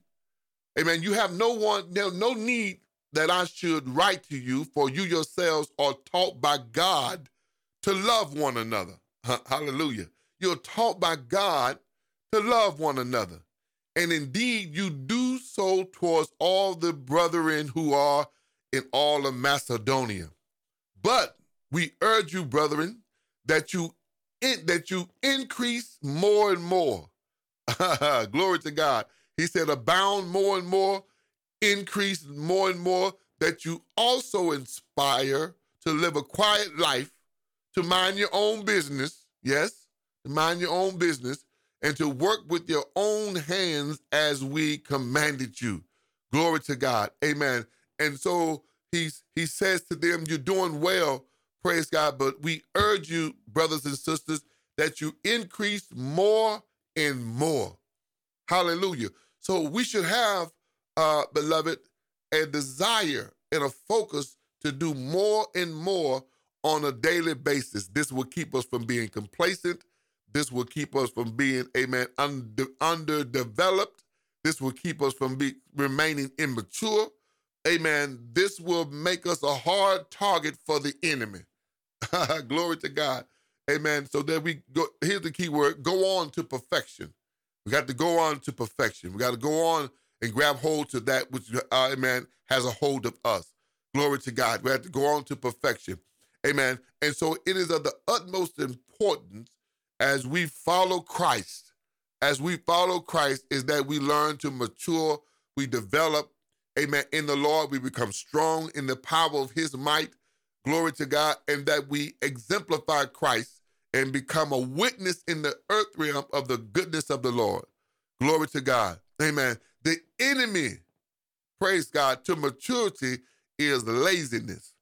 amen, 0.80 1.04
you 1.04 1.14
have 1.14 1.34
no 1.34 1.54
one, 1.54 1.92
no, 1.92 2.10
no 2.10 2.34
need 2.34 2.80
that 3.14 3.30
I 3.30 3.46
should 3.46 3.88
write 3.90 4.24
to 4.30 4.38
you, 4.38 4.66
for 4.66 4.90
you 4.90 5.04
yourselves 5.04 5.72
are 5.80 5.96
taught 6.12 6.42
by 6.42 6.58
God 6.72 7.30
to 7.84 7.94
love 7.94 8.38
one 8.38 8.58
another. 8.58 8.94
Hallelujah. 9.48 10.08
You're 10.40 10.58
taught 10.58 11.00
by 11.00 11.16
God 11.16 11.80
to 12.32 12.40
love 12.40 12.80
one 12.80 12.98
another. 12.98 13.40
And 13.96 14.12
indeed, 14.12 14.76
you 14.76 14.90
do 14.90 15.40
so 15.40 15.84
towards 15.92 16.32
all 16.38 16.76
the 16.76 16.94
brethren 16.94 17.70
who 17.70 17.94
are 17.94 18.28
in 18.72 18.84
all 18.92 19.26
of 19.26 19.34
Macedonia. 19.34 20.30
But 21.02 21.36
we 21.72 21.92
urge 22.02 22.34
you, 22.34 22.46
brethren, 22.46 23.00
that 23.46 23.74
you 23.74 23.94
in, 24.42 24.66
that 24.66 24.92
you 24.92 25.10
increase 25.24 25.98
more 26.02 26.52
and 26.54 26.64
more. 26.64 27.10
Glory 28.32 28.60
to 28.60 28.72
God. 28.72 29.06
He 29.36 29.48
said, 29.48 29.70
abound 29.70 30.30
more 30.30 30.58
and 30.58 30.68
more, 30.68 31.04
increase 31.62 32.26
more 32.26 32.70
and 32.70 32.80
more, 32.80 33.14
that 33.40 33.66
you 33.66 33.84
also 33.96 34.52
inspire 34.52 35.56
to 35.86 35.92
live 35.92 36.16
a 36.16 36.24
quiet 36.24 36.78
life, 36.78 37.12
to 37.76 37.84
mind 37.84 38.18
your 38.18 38.30
own 38.34 38.66
business, 38.66 39.26
yes, 39.44 39.88
to 40.26 40.32
mind 40.32 40.60
your 40.60 40.72
own 40.72 40.98
business, 40.98 41.46
and 41.84 41.96
to 41.98 42.10
work 42.10 42.40
with 42.48 42.70
your 42.70 42.86
own 42.96 43.36
hands 43.36 44.00
as 44.12 44.44
we 44.44 44.80
commanded 44.80 45.62
you. 45.62 45.84
Glory 46.32 46.60
to 46.62 46.76
God. 46.76 47.12
Amen. 47.24 47.66
And 48.00 48.20
so 48.20 48.64
he's 48.92 49.24
he 49.36 49.46
says 49.46 49.84
to 49.84 49.96
them, 49.96 50.24
You're 50.28 50.40
doing 50.40 50.82
well, 50.82 51.26
praise 51.68 51.88
God, 51.88 52.18
but 52.18 52.42
we 52.42 52.62
urge 52.76 53.10
you, 53.10 53.36
brothers 53.50 53.86
and 53.86 53.98
sisters, 53.98 54.42
that 54.78 55.02
you 55.02 55.14
increase 55.26 55.88
more 55.94 56.64
and 56.96 57.26
more. 57.26 57.78
Hallelujah. 58.48 59.10
So 59.42 59.62
we 59.62 59.84
should 59.84 60.06
have, 60.06 60.50
uh, 60.96 61.24
beloved, 61.34 61.80
a 62.34 62.46
desire 62.46 63.34
and 63.52 63.64
a 63.64 63.70
focus 63.70 64.38
to 64.62 64.72
do 64.72 64.94
more 64.94 65.46
and 65.56 65.76
more 65.76 66.24
on 66.64 66.86
a 66.86 66.92
daily 66.94 67.34
basis. 67.34 67.88
This 67.88 68.14
will 68.14 68.24
keep 68.24 68.56
us 68.56 68.64
from 68.64 68.86
being 68.86 69.10
complacent. 69.10 69.82
This 70.34 70.50
will 70.50 70.66
keep 70.66 70.96
us 70.96 71.10
from 71.10 71.32
being, 71.32 71.68
amen, 71.76 72.08
under, 72.18 72.68
underdeveloped. 72.80 74.06
This 74.46 74.62
will 74.62 74.72
keep 74.72 75.02
us 75.02 75.14
from 75.14 75.36
be, 75.36 75.56
remaining 75.76 76.32
immature. 76.38 77.08
Amen. 77.68 78.20
This 78.32 78.58
will 78.58 78.86
make 78.86 79.28
us 79.28 79.44
a 79.44 79.54
hard 79.54 80.10
target 80.10 80.56
for 80.66 80.80
the 80.80 80.94
enemy. 81.04 81.40
Glory 82.48 82.78
to 82.78 82.90
God. 82.90 83.26
Amen. 83.70 84.08
So 84.10 84.22
that 84.24 84.44
we 84.44 84.62
go, 84.72 84.86
here's 85.02 85.22
the 85.22 85.32
key 85.32 85.50
word 85.50 85.84
go 85.84 86.18
on 86.18 86.30
to 86.32 86.44
perfection. 86.44 87.14
We 87.66 87.72
got 87.72 87.88
to 87.88 87.94
go 87.94 88.20
on 88.20 88.40
to 88.42 88.54
perfection. 88.54 89.12
We 89.12 89.20
got 89.20 89.32
to 89.32 89.38
go 89.38 89.66
on 89.66 89.90
and 90.22 90.34
grab 90.34 90.58
hold 90.58 90.90
to 90.90 91.00
that 91.02 91.32
which, 91.32 91.54
uh, 91.54 91.90
amen, 91.92 92.28
has 92.46 92.66
a 92.66 92.72
hold 92.72 93.06
of 93.06 93.18
us. 93.26 93.52
Glory 93.94 94.20
to 94.20 94.32
God. 94.32 94.64
We 94.64 94.72
have 94.72 94.84
to 94.84 94.90
go 94.90 95.06
on 95.06 95.24
to 95.26 95.36
perfection. 95.36 96.00
Amen. 96.46 96.80
And 97.02 97.16
so 97.16 97.36
it 97.46 97.58
is 97.58 97.70
of 97.70 97.84
the 97.84 97.94
utmost 98.08 98.60
importance 98.60 99.50
as 100.00 100.26
we 100.26 100.46
follow 100.46 101.00
Christ, 101.00 101.74
as 102.22 102.42
we 102.42 102.58
follow 102.58 103.00
Christ, 103.00 103.46
is 103.50 103.66
that 103.66 103.86
we 103.86 104.00
learn 104.00 104.38
to 104.38 104.52
mature, 104.52 105.20
we 105.56 105.68
develop, 105.68 106.32
amen, 106.80 107.04
in 107.12 107.26
the 107.26 107.36
Lord, 107.36 107.72
we 107.72 107.80
become 107.80 108.12
strong 108.12 108.72
in 108.76 108.88
the 108.88 108.96
power 108.96 109.40
of 109.40 109.52
his 109.52 109.76
might. 109.76 110.12
Glory 110.68 110.92
to 110.92 111.06
God, 111.06 111.38
and 111.48 111.66
that 111.66 111.88
we 111.88 112.16
exemplify 112.22 113.06
Christ 113.06 113.62
and 113.94 114.12
become 114.12 114.52
a 114.52 114.58
witness 114.58 115.24
in 115.26 115.42
the 115.42 115.56
earth 115.70 115.88
realm 115.98 116.26
of 116.34 116.50
the 116.50 116.58
goodness 116.58 117.10
of 117.10 117.24
the 117.24 117.32
Lord. 117.32 117.64
Glory 118.20 118.48
to 118.50 118.60
God. 118.60 119.00
Amen. 119.22 119.56
The 119.84 119.96
enemy, 120.20 120.72
praise 121.62 121.86
God, 121.86 122.26
to 122.26 122.36
maturity 122.36 123.20
is 123.58 123.88
laziness. 123.88 124.74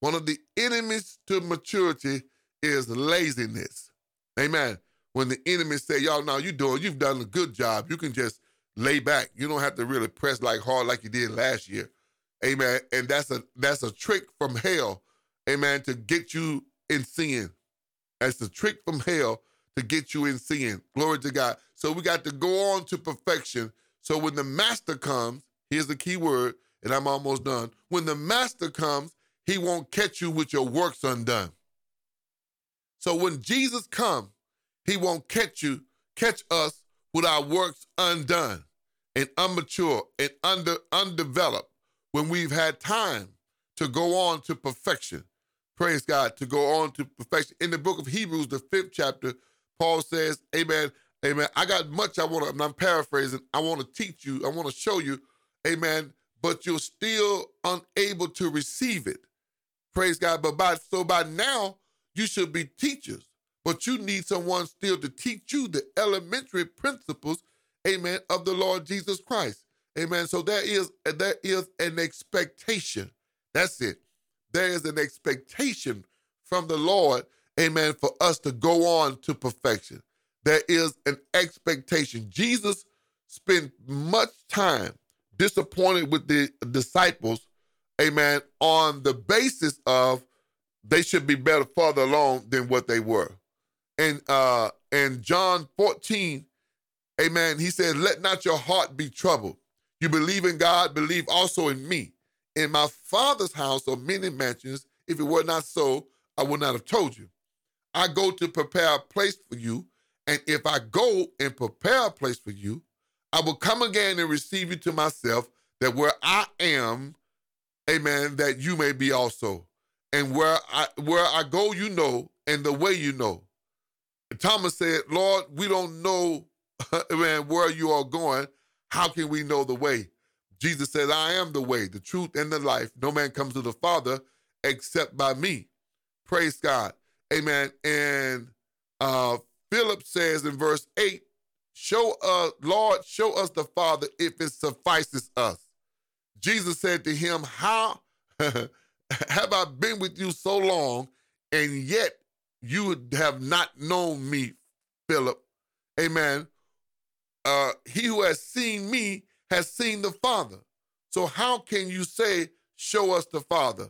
One 0.00 0.16
of 0.16 0.26
the 0.26 0.38
enemies 0.56 1.20
to 1.28 1.40
maturity 1.40 2.22
is 2.60 2.88
laziness. 2.88 3.92
Amen. 4.40 4.78
When 5.12 5.28
the 5.28 5.38
enemy 5.46 5.76
say, 5.76 6.00
y'all, 6.00 6.24
now 6.24 6.38
you 6.38 6.50
doing, 6.50 6.82
you've 6.82 6.98
done 6.98 7.20
a 7.20 7.24
good 7.24 7.54
job. 7.54 7.86
You 7.90 7.96
can 7.96 8.12
just 8.12 8.40
lay 8.76 8.98
back. 8.98 9.30
You 9.36 9.46
don't 9.46 9.60
have 9.60 9.76
to 9.76 9.86
really 9.86 10.08
press 10.08 10.42
like 10.42 10.60
hard 10.60 10.88
like 10.88 11.04
you 11.04 11.10
did 11.10 11.30
last 11.30 11.68
year. 11.68 11.90
Amen. 12.44 12.80
And 12.92 13.08
that's 13.08 13.30
a 13.30 13.42
that's 13.56 13.84
a 13.84 13.92
trick 13.92 14.24
from 14.36 14.56
hell, 14.56 15.02
amen, 15.48 15.82
to 15.82 15.94
get 15.94 16.34
you 16.34 16.64
in 16.90 17.04
sin. 17.04 17.50
That's 18.20 18.36
the 18.36 18.48
trick 18.48 18.78
from 18.84 19.00
hell 19.00 19.42
to 19.76 19.82
get 19.82 20.12
you 20.12 20.26
in 20.26 20.38
sin. 20.38 20.82
Glory 20.94 21.18
to 21.20 21.30
God. 21.30 21.56
So 21.74 21.92
we 21.92 22.02
got 22.02 22.24
to 22.24 22.32
go 22.32 22.72
on 22.72 22.84
to 22.86 22.98
perfection. 22.98 23.72
So 24.02 24.18
when 24.18 24.34
the 24.34 24.44
master 24.44 24.96
comes, 24.96 25.44
here's 25.70 25.86
the 25.86 25.96
key 25.96 26.16
word, 26.16 26.54
and 26.82 26.92
I'm 26.92 27.06
almost 27.06 27.44
done. 27.44 27.70
When 27.88 28.04
the 28.04 28.16
master 28.16 28.70
comes, 28.70 29.14
he 29.46 29.58
won't 29.58 29.90
catch 29.90 30.20
you 30.20 30.30
with 30.30 30.52
your 30.52 30.66
works 30.66 31.04
undone. 31.04 31.52
So 32.98 33.14
when 33.14 33.40
Jesus 33.40 33.86
comes, 33.86 34.30
he 34.84 34.96
won't 34.96 35.28
catch 35.28 35.62
you, 35.62 35.82
catch 36.16 36.42
us 36.50 36.82
with 37.14 37.24
our 37.24 37.42
works 37.42 37.86
undone 37.96 38.64
and 39.14 39.28
immature 39.38 40.02
and 40.18 40.30
under 40.42 40.76
undeveloped 40.92 41.70
when 42.12 42.28
we've 42.28 42.50
had 42.50 42.80
time 42.80 43.28
to 43.76 43.88
go 43.88 44.16
on 44.18 44.40
to 44.42 44.54
perfection. 44.54 45.24
Praise 45.78 46.02
God, 46.02 46.36
to 46.38 46.46
go 46.46 46.80
on 46.80 46.90
to 46.92 47.04
perfection. 47.04 47.56
In 47.60 47.70
the 47.70 47.78
book 47.78 48.00
of 48.00 48.08
Hebrews, 48.08 48.48
the 48.48 48.58
fifth 48.58 48.90
chapter, 48.92 49.34
Paul 49.78 50.02
says, 50.02 50.42
Amen, 50.56 50.90
Amen. 51.24 51.46
I 51.54 51.66
got 51.66 51.88
much 51.88 52.18
I 52.18 52.24
want 52.24 52.58
to, 52.58 52.64
I'm 52.64 52.74
paraphrasing, 52.74 53.38
I 53.54 53.60
want 53.60 53.80
to 53.80 53.86
teach 53.86 54.24
you, 54.24 54.44
I 54.44 54.48
want 54.48 54.68
to 54.68 54.74
show 54.74 54.98
you, 54.98 55.20
Amen, 55.64 56.12
but 56.42 56.66
you're 56.66 56.80
still 56.80 57.44
unable 57.62 58.26
to 58.30 58.50
receive 58.50 59.06
it. 59.06 59.20
Praise 59.94 60.18
God. 60.18 60.42
But 60.42 60.56
by 60.56 60.74
so 60.74 61.04
by 61.04 61.22
now, 61.22 61.76
you 62.16 62.26
should 62.26 62.52
be 62.52 62.64
teachers, 62.64 63.28
but 63.64 63.86
you 63.86 63.98
need 63.98 64.26
someone 64.26 64.66
still 64.66 64.98
to 64.98 65.08
teach 65.08 65.52
you 65.52 65.68
the 65.68 65.82
elementary 65.96 66.64
principles, 66.64 67.44
amen, 67.86 68.18
of 68.30 68.44
the 68.44 68.52
Lord 68.52 68.84
Jesus 68.84 69.20
Christ. 69.20 69.62
Amen. 69.96 70.26
So 70.26 70.42
there 70.42 70.64
is 70.64 70.90
there 71.04 71.36
is 71.44 71.68
an 71.78 72.00
expectation. 72.00 73.12
That's 73.54 73.80
it. 73.80 73.98
There 74.52 74.68
is 74.68 74.84
an 74.84 74.98
expectation 74.98 76.04
from 76.44 76.66
the 76.66 76.76
Lord, 76.76 77.24
amen, 77.60 77.94
for 77.94 78.10
us 78.20 78.38
to 78.40 78.52
go 78.52 78.86
on 78.86 79.18
to 79.20 79.34
perfection. 79.34 80.02
There 80.44 80.62
is 80.68 80.94
an 81.06 81.18
expectation. 81.34 82.26
Jesus 82.30 82.84
spent 83.26 83.72
much 83.86 84.30
time 84.48 84.92
disappointed 85.36 86.10
with 86.10 86.26
the 86.26 86.50
disciples, 86.70 87.46
amen, 88.00 88.40
on 88.60 89.02
the 89.02 89.14
basis 89.14 89.80
of 89.86 90.24
they 90.84 91.02
should 91.02 91.26
be 91.26 91.34
better 91.34 91.66
further 91.76 92.02
along 92.02 92.46
than 92.48 92.68
what 92.68 92.88
they 92.88 93.00
were. 93.00 93.30
And 93.98 94.22
uh 94.28 94.70
in 94.90 95.22
John 95.22 95.68
14, 95.76 96.46
amen, 97.20 97.58
he 97.58 97.70
said, 97.70 97.96
Let 97.96 98.22
not 98.22 98.44
your 98.44 98.56
heart 98.56 98.96
be 98.96 99.10
troubled. 99.10 99.56
You 100.00 100.08
believe 100.08 100.44
in 100.44 100.56
God, 100.58 100.94
believe 100.94 101.26
also 101.28 101.68
in 101.68 101.86
me. 101.86 102.12
In 102.58 102.72
my 102.72 102.88
father's 103.04 103.52
house 103.52 103.86
are 103.86 103.94
many 103.94 104.30
mansions. 104.30 104.84
If 105.06 105.20
it 105.20 105.22
were 105.22 105.44
not 105.44 105.64
so, 105.64 106.08
I 106.36 106.42
would 106.42 106.58
not 106.58 106.72
have 106.72 106.84
told 106.84 107.16
you. 107.16 107.28
I 107.94 108.08
go 108.08 108.32
to 108.32 108.48
prepare 108.48 108.96
a 108.96 108.98
place 108.98 109.38
for 109.48 109.56
you. 109.56 109.86
And 110.26 110.40
if 110.48 110.66
I 110.66 110.80
go 110.80 111.26
and 111.38 111.56
prepare 111.56 112.08
a 112.08 112.10
place 112.10 112.38
for 112.40 112.50
you, 112.50 112.82
I 113.32 113.42
will 113.42 113.54
come 113.54 113.82
again 113.82 114.18
and 114.18 114.28
receive 114.28 114.70
you 114.70 114.76
to 114.78 114.92
myself, 114.92 115.48
that 115.80 115.94
where 115.94 116.12
I 116.20 116.46
am, 116.58 117.14
amen, 117.88 118.34
that 118.36 118.58
you 118.58 118.76
may 118.76 118.90
be 118.90 119.12
also 119.12 119.68
and 120.12 120.34
where 120.34 120.58
I 120.72 120.88
where 121.04 121.24
I 121.24 121.44
go, 121.48 121.72
you 121.72 121.90
know, 121.90 122.28
and 122.48 122.64
the 122.64 122.72
way 122.72 122.92
you 122.92 123.12
know. 123.12 123.44
Thomas 124.40 124.76
said, 124.76 125.02
Lord, 125.08 125.44
we 125.54 125.68
don't 125.68 126.02
know 126.02 126.46
man, 127.10 127.46
where 127.46 127.70
you 127.70 127.92
are 127.92 128.04
going. 128.04 128.48
How 128.90 129.08
can 129.08 129.28
we 129.28 129.44
know 129.44 129.62
the 129.62 129.76
way? 129.76 130.08
Jesus 130.60 130.90
said, 130.90 131.10
I 131.10 131.34
am 131.34 131.52
the 131.52 131.62
way, 131.62 131.86
the 131.86 132.00
truth, 132.00 132.34
and 132.34 132.50
the 132.50 132.58
life. 132.58 132.90
No 133.00 133.12
man 133.12 133.30
comes 133.30 133.54
to 133.54 133.62
the 133.62 133.72
Father 133.72 134.20
except 134.64 135.16
by 135.16 135.34
me. 135.34 135.68
Praise 136.26 136.56
God. 136.56 136.92
Amen. 137.32 137.70
And 137.84 138.48
uh 139.00 139.38
Philip 139.70 140.02
says 140.02 140.44
in 140.44 140.56
verse 140.56 140.86
8, 140.98 141.22
Show 141.74 142.14
us, 142.22 142.52
Lord, 142.62 143.04
show 143.04 143.38
us 143.40 143.50
the 143.50 143.64
Father 143.64 144.08
if 144.18 144.40
it 144.40 144.50
suffices 144.50 145.30
us. 145.36 145.58
Jesus 146.40 146.80
said 146.80 147.04
to 147.04 147.14
him, 147.14 147.42
How 147.44 148.00
have 148.40 149.52
I 149.52 149.64
been 149.78 149.98
with 149.98 150.18
you 150.18 150.32
so 150.32 150.58
long, 150.58 151.08
and 151.52 151.72
yet 151.74 152.12
you 152.62 153.06
have 153.12 153.40
not 153.40 153.78
known 153.78 154.28
me, 154.28 154.54
Philip? 155.08 155.40
Amen. 156.00 156.46
Uh, 157.44 157.70
he 157.84 158.06
who 158.06 158.22
has 158.22 158.42
seen 158.42 158.90
me 158.90 159.24
has 159.50 159.70
seen 159.72 160.02
the 160.02 160.12
Father. 160.22 160.58
So 161.10 161.26
how 161.26 161.58
can 161.58 161.88
you 161.88 162.04
say, 162.04 162.48
show 162.76 163.12
us 163.14 163.26
the 163.26 163.40
Father? 163.40 163.88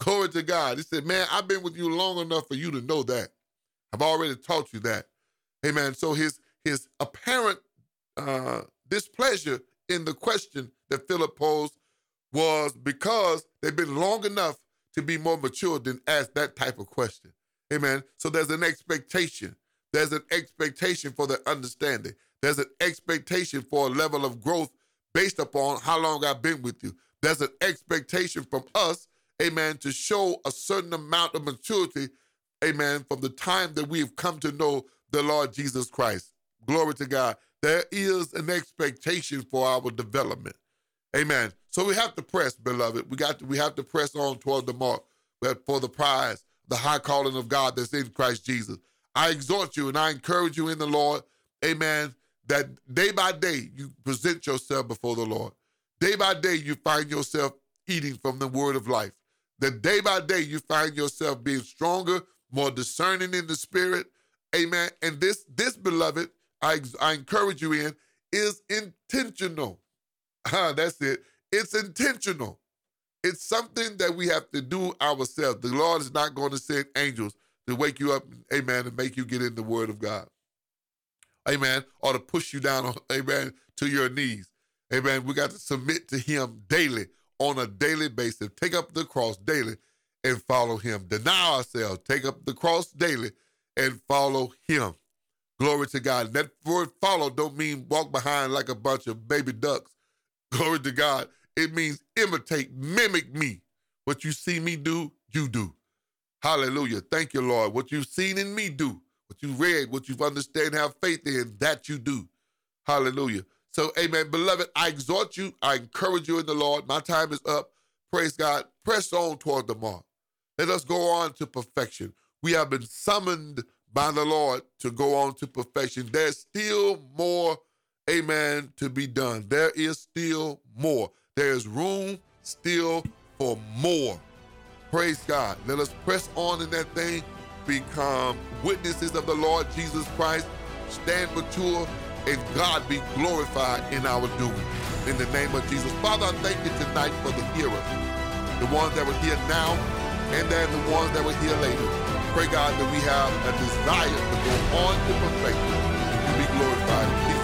Glory 0.00 0.28
to 0.30 0.42
God. 0.42 0.78
He 0.78 0.84
said, 0.84 1.06
Man, 1.06 1.26
I've 1.30 1.48
been 1.48 1.62
with 1.62 1.76
you 1.76 1.94
long 1.94 2.18
enough 2.18 2.46
for 2.48 2.54
you 2.54 2.70
to 2.70 2.80
know 2.80 3.02
that. 3.04 3.30
I've 3.92 4.02
already 4.02 4.36
taught 4.36 4.72
you 4.72 4.80
that. 4.80 5.06
Amen. 5.66 5.94
So 5.94 6.14
his 6.14 6.38
his 6.64 6.88
apparent 7.00 7.58
uh, 8.16 8.62
displeasure 8.88 9.60
in 9.88 10.04
the 10.04 10.12
question 10.12 10.70
that 10.90 11.08
Philip 11.08 11.36
posed 11.36 11.74
was 12.32 12.72
because 12.72 13.44
they've 13.62 13.74
been 13.74 13.96
long 13.96 14.24
enough 14.24 14.56
to 14.94 15.02
be 15.02 15.16
more 15.18 15.38
mature 15.38 15.78
than 15.78 16.00
ask 16.06 16.32
that 16.34 16.56
type 16.56 16.78
of 16.78 16.86
question. 16.86 17.32
Amen. 17.72 18.02
So 18.18 18.28
there's 18.28 18.50
an 18.50 18.62
expectation. 18.62 19.56
There's 19.92 20.12
an 20.12 20.22
expectation 20.30 21.12
for 21.12 21.26
the 21.26 21.40
understanding. 21.48 22.12
There's 22.42 22.58
an 22.58 22.66
expectation 22.80 23.62
for 23.62 23.86
a 23.86 23.90
level 23.90 24.24
of 24.24 24.40
growth 24.42 24.70
based 25.14 25.38
upon 25.38 25.80
how 25.80 25.98
long 25.98 26.24
I've 26.24 26.42
been 26.42 26.62
with 26.62 26.82
you. 26.82 26.94
There's 27.22 27.40
an 27.40 27.50
expectation 27.60 28.44
from 28.44 28.64
us, 28.74 29.08
amen, 29.42 29.78
to 29.78 29.92
show 29.92 30.40
a 30.46 30.50
certain 30.50 30.92
amount 30.92 31.34
of 31.34 31.44
maturity, 31.44 32.08
amen, 32.64 33.04
from 33.08 33.20
the 33.20 33.28
time 33.28 33.74
that 33.74 33.88
we've 33.88 34.14
come 34.16 34.38
to 34.40 34.52
know 34.52 34.86
the 35.10 35.22
Lord 35.22 35.52
Jesus 35.52 35.88
Christ. 35.88 36.32
Glory 36.66 36.94
to 36.94 37.06
God. 37.06 37.36
There 37.62 37.84
is 37.90 38.34
an 38.34 38.50
expectation 38.50 39.42
for 39.42 39.66
our 39.66 39.90
development. 39.90 40.56
Amen. 41.16 41.52
So 41.70 41.84
we 41.84 41.94
have 41.94 42.14
to 42.16 42.22
press, 42.22 42.54
beloved. 42.54 43.10
We 43.10 43.16
got 43.16 43.38
to, 43.40 43.46
we 43.46 43.58
have 43.58 43.74
to 43.76 43.82
press 43.82 44.14
on 44.14 44.38
toward 44.38 44.66
the 44.66 44.74
mark 44.74 45.02
for 45.66 45.80
the 45.80 45.88
prize, 45.88 46.44
the 46.68 46.76
high 46.76 46.98
calling 46.98 47.36
of 47.36 47.48
God 47.48 47.76
that's 47.76 47.94
in 47.94 48.08
Christ 48.10 48.44
Jesus. 48.44 48.78
I 49.14 49.30
exhort 49.30 49.76
you 49.76 49.88
and 49.88 49.96
I 49.96 50.10
encourage 50.10 50.56
you 50.56 50.68
in 50.68 50.78
the 50.78 50.86
Lord, 50.86 51.22
amen, 51.64 52.14
that 52.48 52.66
day 52.92 53.12
by 53.12 53.32
day 53.32 53.68
you 53.76 53.90
present 54.04 54.46
yourself 54.46 54.88
before 54.88 55.14
the 55.16 55.24
Lord. 55.24 55.52
Day 56.00 56.16
by 56.16 56.34
day 56.34 56.54
you 56.54 56.74
find 56.76 57.10
yourself 57.10 57.52
eating 57.86 58.14
from 58.14 58.38
the 58.38 58.48
word 58.48 58.76
of 58.76 58.88
life. 58.88 59.12
That 59.58 59.82
day 59.82 60.00
by 60.00 60.20
day 60.20 60.40
you 60.40 60.58
find 60.60 60.96
yourself 60.96 61.42
being 61.42 61.60
stronger, 61.60 62.20
more 62.50 62.70
discerning 62.70 63.34
in 63.34 63.46
the 63.46 63.56
spirit. 63.56 64.06
Amen. 64.56 64.90
And 65.02 65.20
this, 65.20 65.44
this 65.54 65.76
beloved, 65.76 66.30
I, 66.62 66.80
I 67.00 67.14
encourage 67.14 67.60
you 67.60 67.72
in, 67.72 67.94
is 68.32 68.62
intentional. 68.68 69.80
Ah, 70.50 70.72
that's 70.74 71.00
it. 71.02 71.22
It's 71.52 71.74
intentional. 71.74 72.58
It's 73.22 73.42
something 73.42 73.96
that 73.98 74.14
we 74.14 74.28
have 74.28 74.50
to 74.52 74.62
do 74.62 74.94
ourselves. 75.02 75.60
The 75.60 75.76
Lord 75.76 76.00
is 76.00 76.14
not 76.14 76.34
going 76.34 76.52
to 76.52 76.58
send 76.58 76.86
angels 76.96 77.34
to 77.66 77.74
wake 77.74 78.00
you 78.00 78.12
up, 78.12 78.22
amen, 78.54 78.86
and 78.86 78.96
make 78.96 79.16
you 79.16 79.26
get 79.26 79.42
in 79.42 79.54
the 79.54 79.62
word 79.62 79.90
of 79.90 79.98
God 79.98 80.28
amen, 81.48 81.84
or 82.00 82.12
to 82.12 82.18
push 82.18 82.52
you 82.52 82.60
down, 82.60 82.94
amen, 83.12 83.52
to 83.76 83.86
your 83.86 84.08
knees. 84.08 84.50
Amen. 84.92 85.24
We 85.24 85.34
got 85.34 85.50
to 85.50 85.58
submit 85.58 86.08
to 86.08 86.18
him 86.18 86.62
daily 86.68 87.06
on 87.38 87.58
a 87.58 87.66
daily 87.66 88.08
basis. 88.08 88.48
Take 88.60 88.74
up 88.74 88.92
the 88.94 89.04
cross 89.04 89.36
daily 89.36 89.76
and 90.24 90.42
follow 90.42 90.76
him. 90.76 91.04
Deny 91.08 91.56
ourselves, 91.56 92.00
take 92.08 92.24
up 92.24 92.44
the 92.44 92.54
cross 92.54 92.86
daily 92.88 93.30
and 93.76 94.00
follow 94.08 94.52
him. 94.66 94.94
Glory 95.58 95.86
to 95.88 96.00
God. 96.00 96.26
And 96.26 96.34
that 96.34 96.50
word 96.64 96.90
follow 97.00 97.30
don't 97.30 97.56
mean 97.56 97.86
walk 97.88 98.12
behind 98.12 98.52
like 98.52 98.68
a 98.68 98.74
bunch 98.74 99.06
of 99.06 99.26
baby 99.26 99.52
ducks. 99.52 99.92
Glory 100.50 100.78
to 100.80 100.92
God. 100.92 101.28
It 101.56 101.74
means 101.74 102.00
imitate, 102.16 102.72
mimic 102.72 103.34
me. 103.34 103.60
What 104.04 104.24
you 104.24 104.32
see 104.32 104.60
me 104.60 104.76
do, 104.76 105.12
you 105.32 105.48
do. 105.48 105.74
Hallelujah. 106.40 107.00
Thank 107.00 107.34
you, 107.34 107.42
Lord. 107.42 107.74
What 107.74 107.90
you've 107.90 108.06
seen 108.06 108.38
in 108.38 108.54
me 108.54 108.70
do, 108.70 109.02
what 109.28 109.42
you 109.42 109.50
read, 109.52 109.90
what 109.90 110.08
you've 110.08 110.22
understand, 110.22 110.74
have 110.74 110.94
faith 111.02 111.26
in, 111.26 111.54
that 111.58 111.88
you 111.88 111.98
do. 111.98 112.26
Hallelujah. 112.86 113.42
So, 113.70 113.92
amen. 113.98 114.30
Beloved, 114.30 114.68
I 114.74 114.88
exhort 114.88 115.36
you, 115.36 115.52
I 115.62 115.76
encourage 115.76 116.26
you 116.26 116.38
in 116.38 116.46
the 116.46 116.54
Lord. 116.54 116.88
My 116.88 117.00
time 117.00 117.32
is 117.32 117.40
up. 117.46 117.70
Praise 118.10 118.32
God. 118.32 118.64
Press 118.84 119.12
on 119.12 119.36
toward 119.36 119.66
the 119.66 119.74
mark. 119.74 120.02
Let 120.56 120.70
us 120.70 120.84
go 120.84 121.10
on 121.10 121.34
to 121.34 121.46
perfection. 121.46 122.14
We 122.42 122.52
have 122.52 122.70
been 122.70 122.82
summoned 122.82 123.62
by 123.92 124.10
the 124.10 124.24
Lord 124.24 124.62
to 124.80 124.90
go 124.90 125.14
on 125.14 125.34
to 125.34 125.46
perfection. 125.46 126.08
There's 126.10 126.38
still 126.38 127.00
more, 127.16 127.58
amen, 128.08 128.72
to 128.78 128.88
be 128.88 129.06
done. 129.06 129.44
There 129.48 129.70
is 129.70 129.98
still 129.98 130.60
more. 130.76 131.10
There 131.36 131.52
is 131.52 131.66
room 131.66 132.18
still 132.42 133.04
for 133.38 133.58
more. 133.76 134.18
Praise 134.90 135.22
God. 135.26 135.58
Let 135.66 135.78
us 135.78 135.94
press 136.04 136.28
on 136.34 136.62
in 136.62 136.70
that 136.70 136.86
thing 136.94 137.22
become 137.68 138.36
witnesses 138.64 139.14
of 139.14 139.26
the 139.26 139.34
Lord 139.34 139.70
Jesus 139.76 140.08
Christ, 140.16 140.48
stand 140.88 141.30
mature, 141.36 141.86
and 142.26 142.40
God 142.54 142.88
be 142.88 142.98
glorified 143.14 143.92
in 143.92 144.06
our 144.06 144.26
doing. 144.38 144.66
In 145.06 145.16
the 145.18 145.28
name 145.36 145.54
of 145.54 145.62
Jesus. 145.68 145.92
Father, 146.00 146.26
I 146.26 146.32
thank 146.40 146.56
you 146.64 146.72
tonight 146.84 147.12
for 147.22 147.30
the 147.30 147.44
hearers, 147.52 147.88
the 148.58 148.66
ones 148.74 148.96
that 148.96 149.06
were 149.06 149.16
here 149.20 149.36
now, 149.46 149.76
and 150.32 150.48
then 150.48 150.66
the 150.72 150.90
ones 150.90 151.12
that 151.12 151.24
were 151.24 151.36
here 151.44 151.56
later. 151.60 151.88
Pray, 152.32 152.48
God, 152.48 152.72
that 152.72 152.88
we 152.90 153.00
have 153.04 153.30
a 153.46 153.52
desire 153.60 154.08
to 154.08 154.36
go 154.48 154.54
on 154.88 154.94
to 154.96 155.12
perfection 155.20 155.78
and 156.24 156.34
be 156.40 156.46
glorified. 156.56 157.37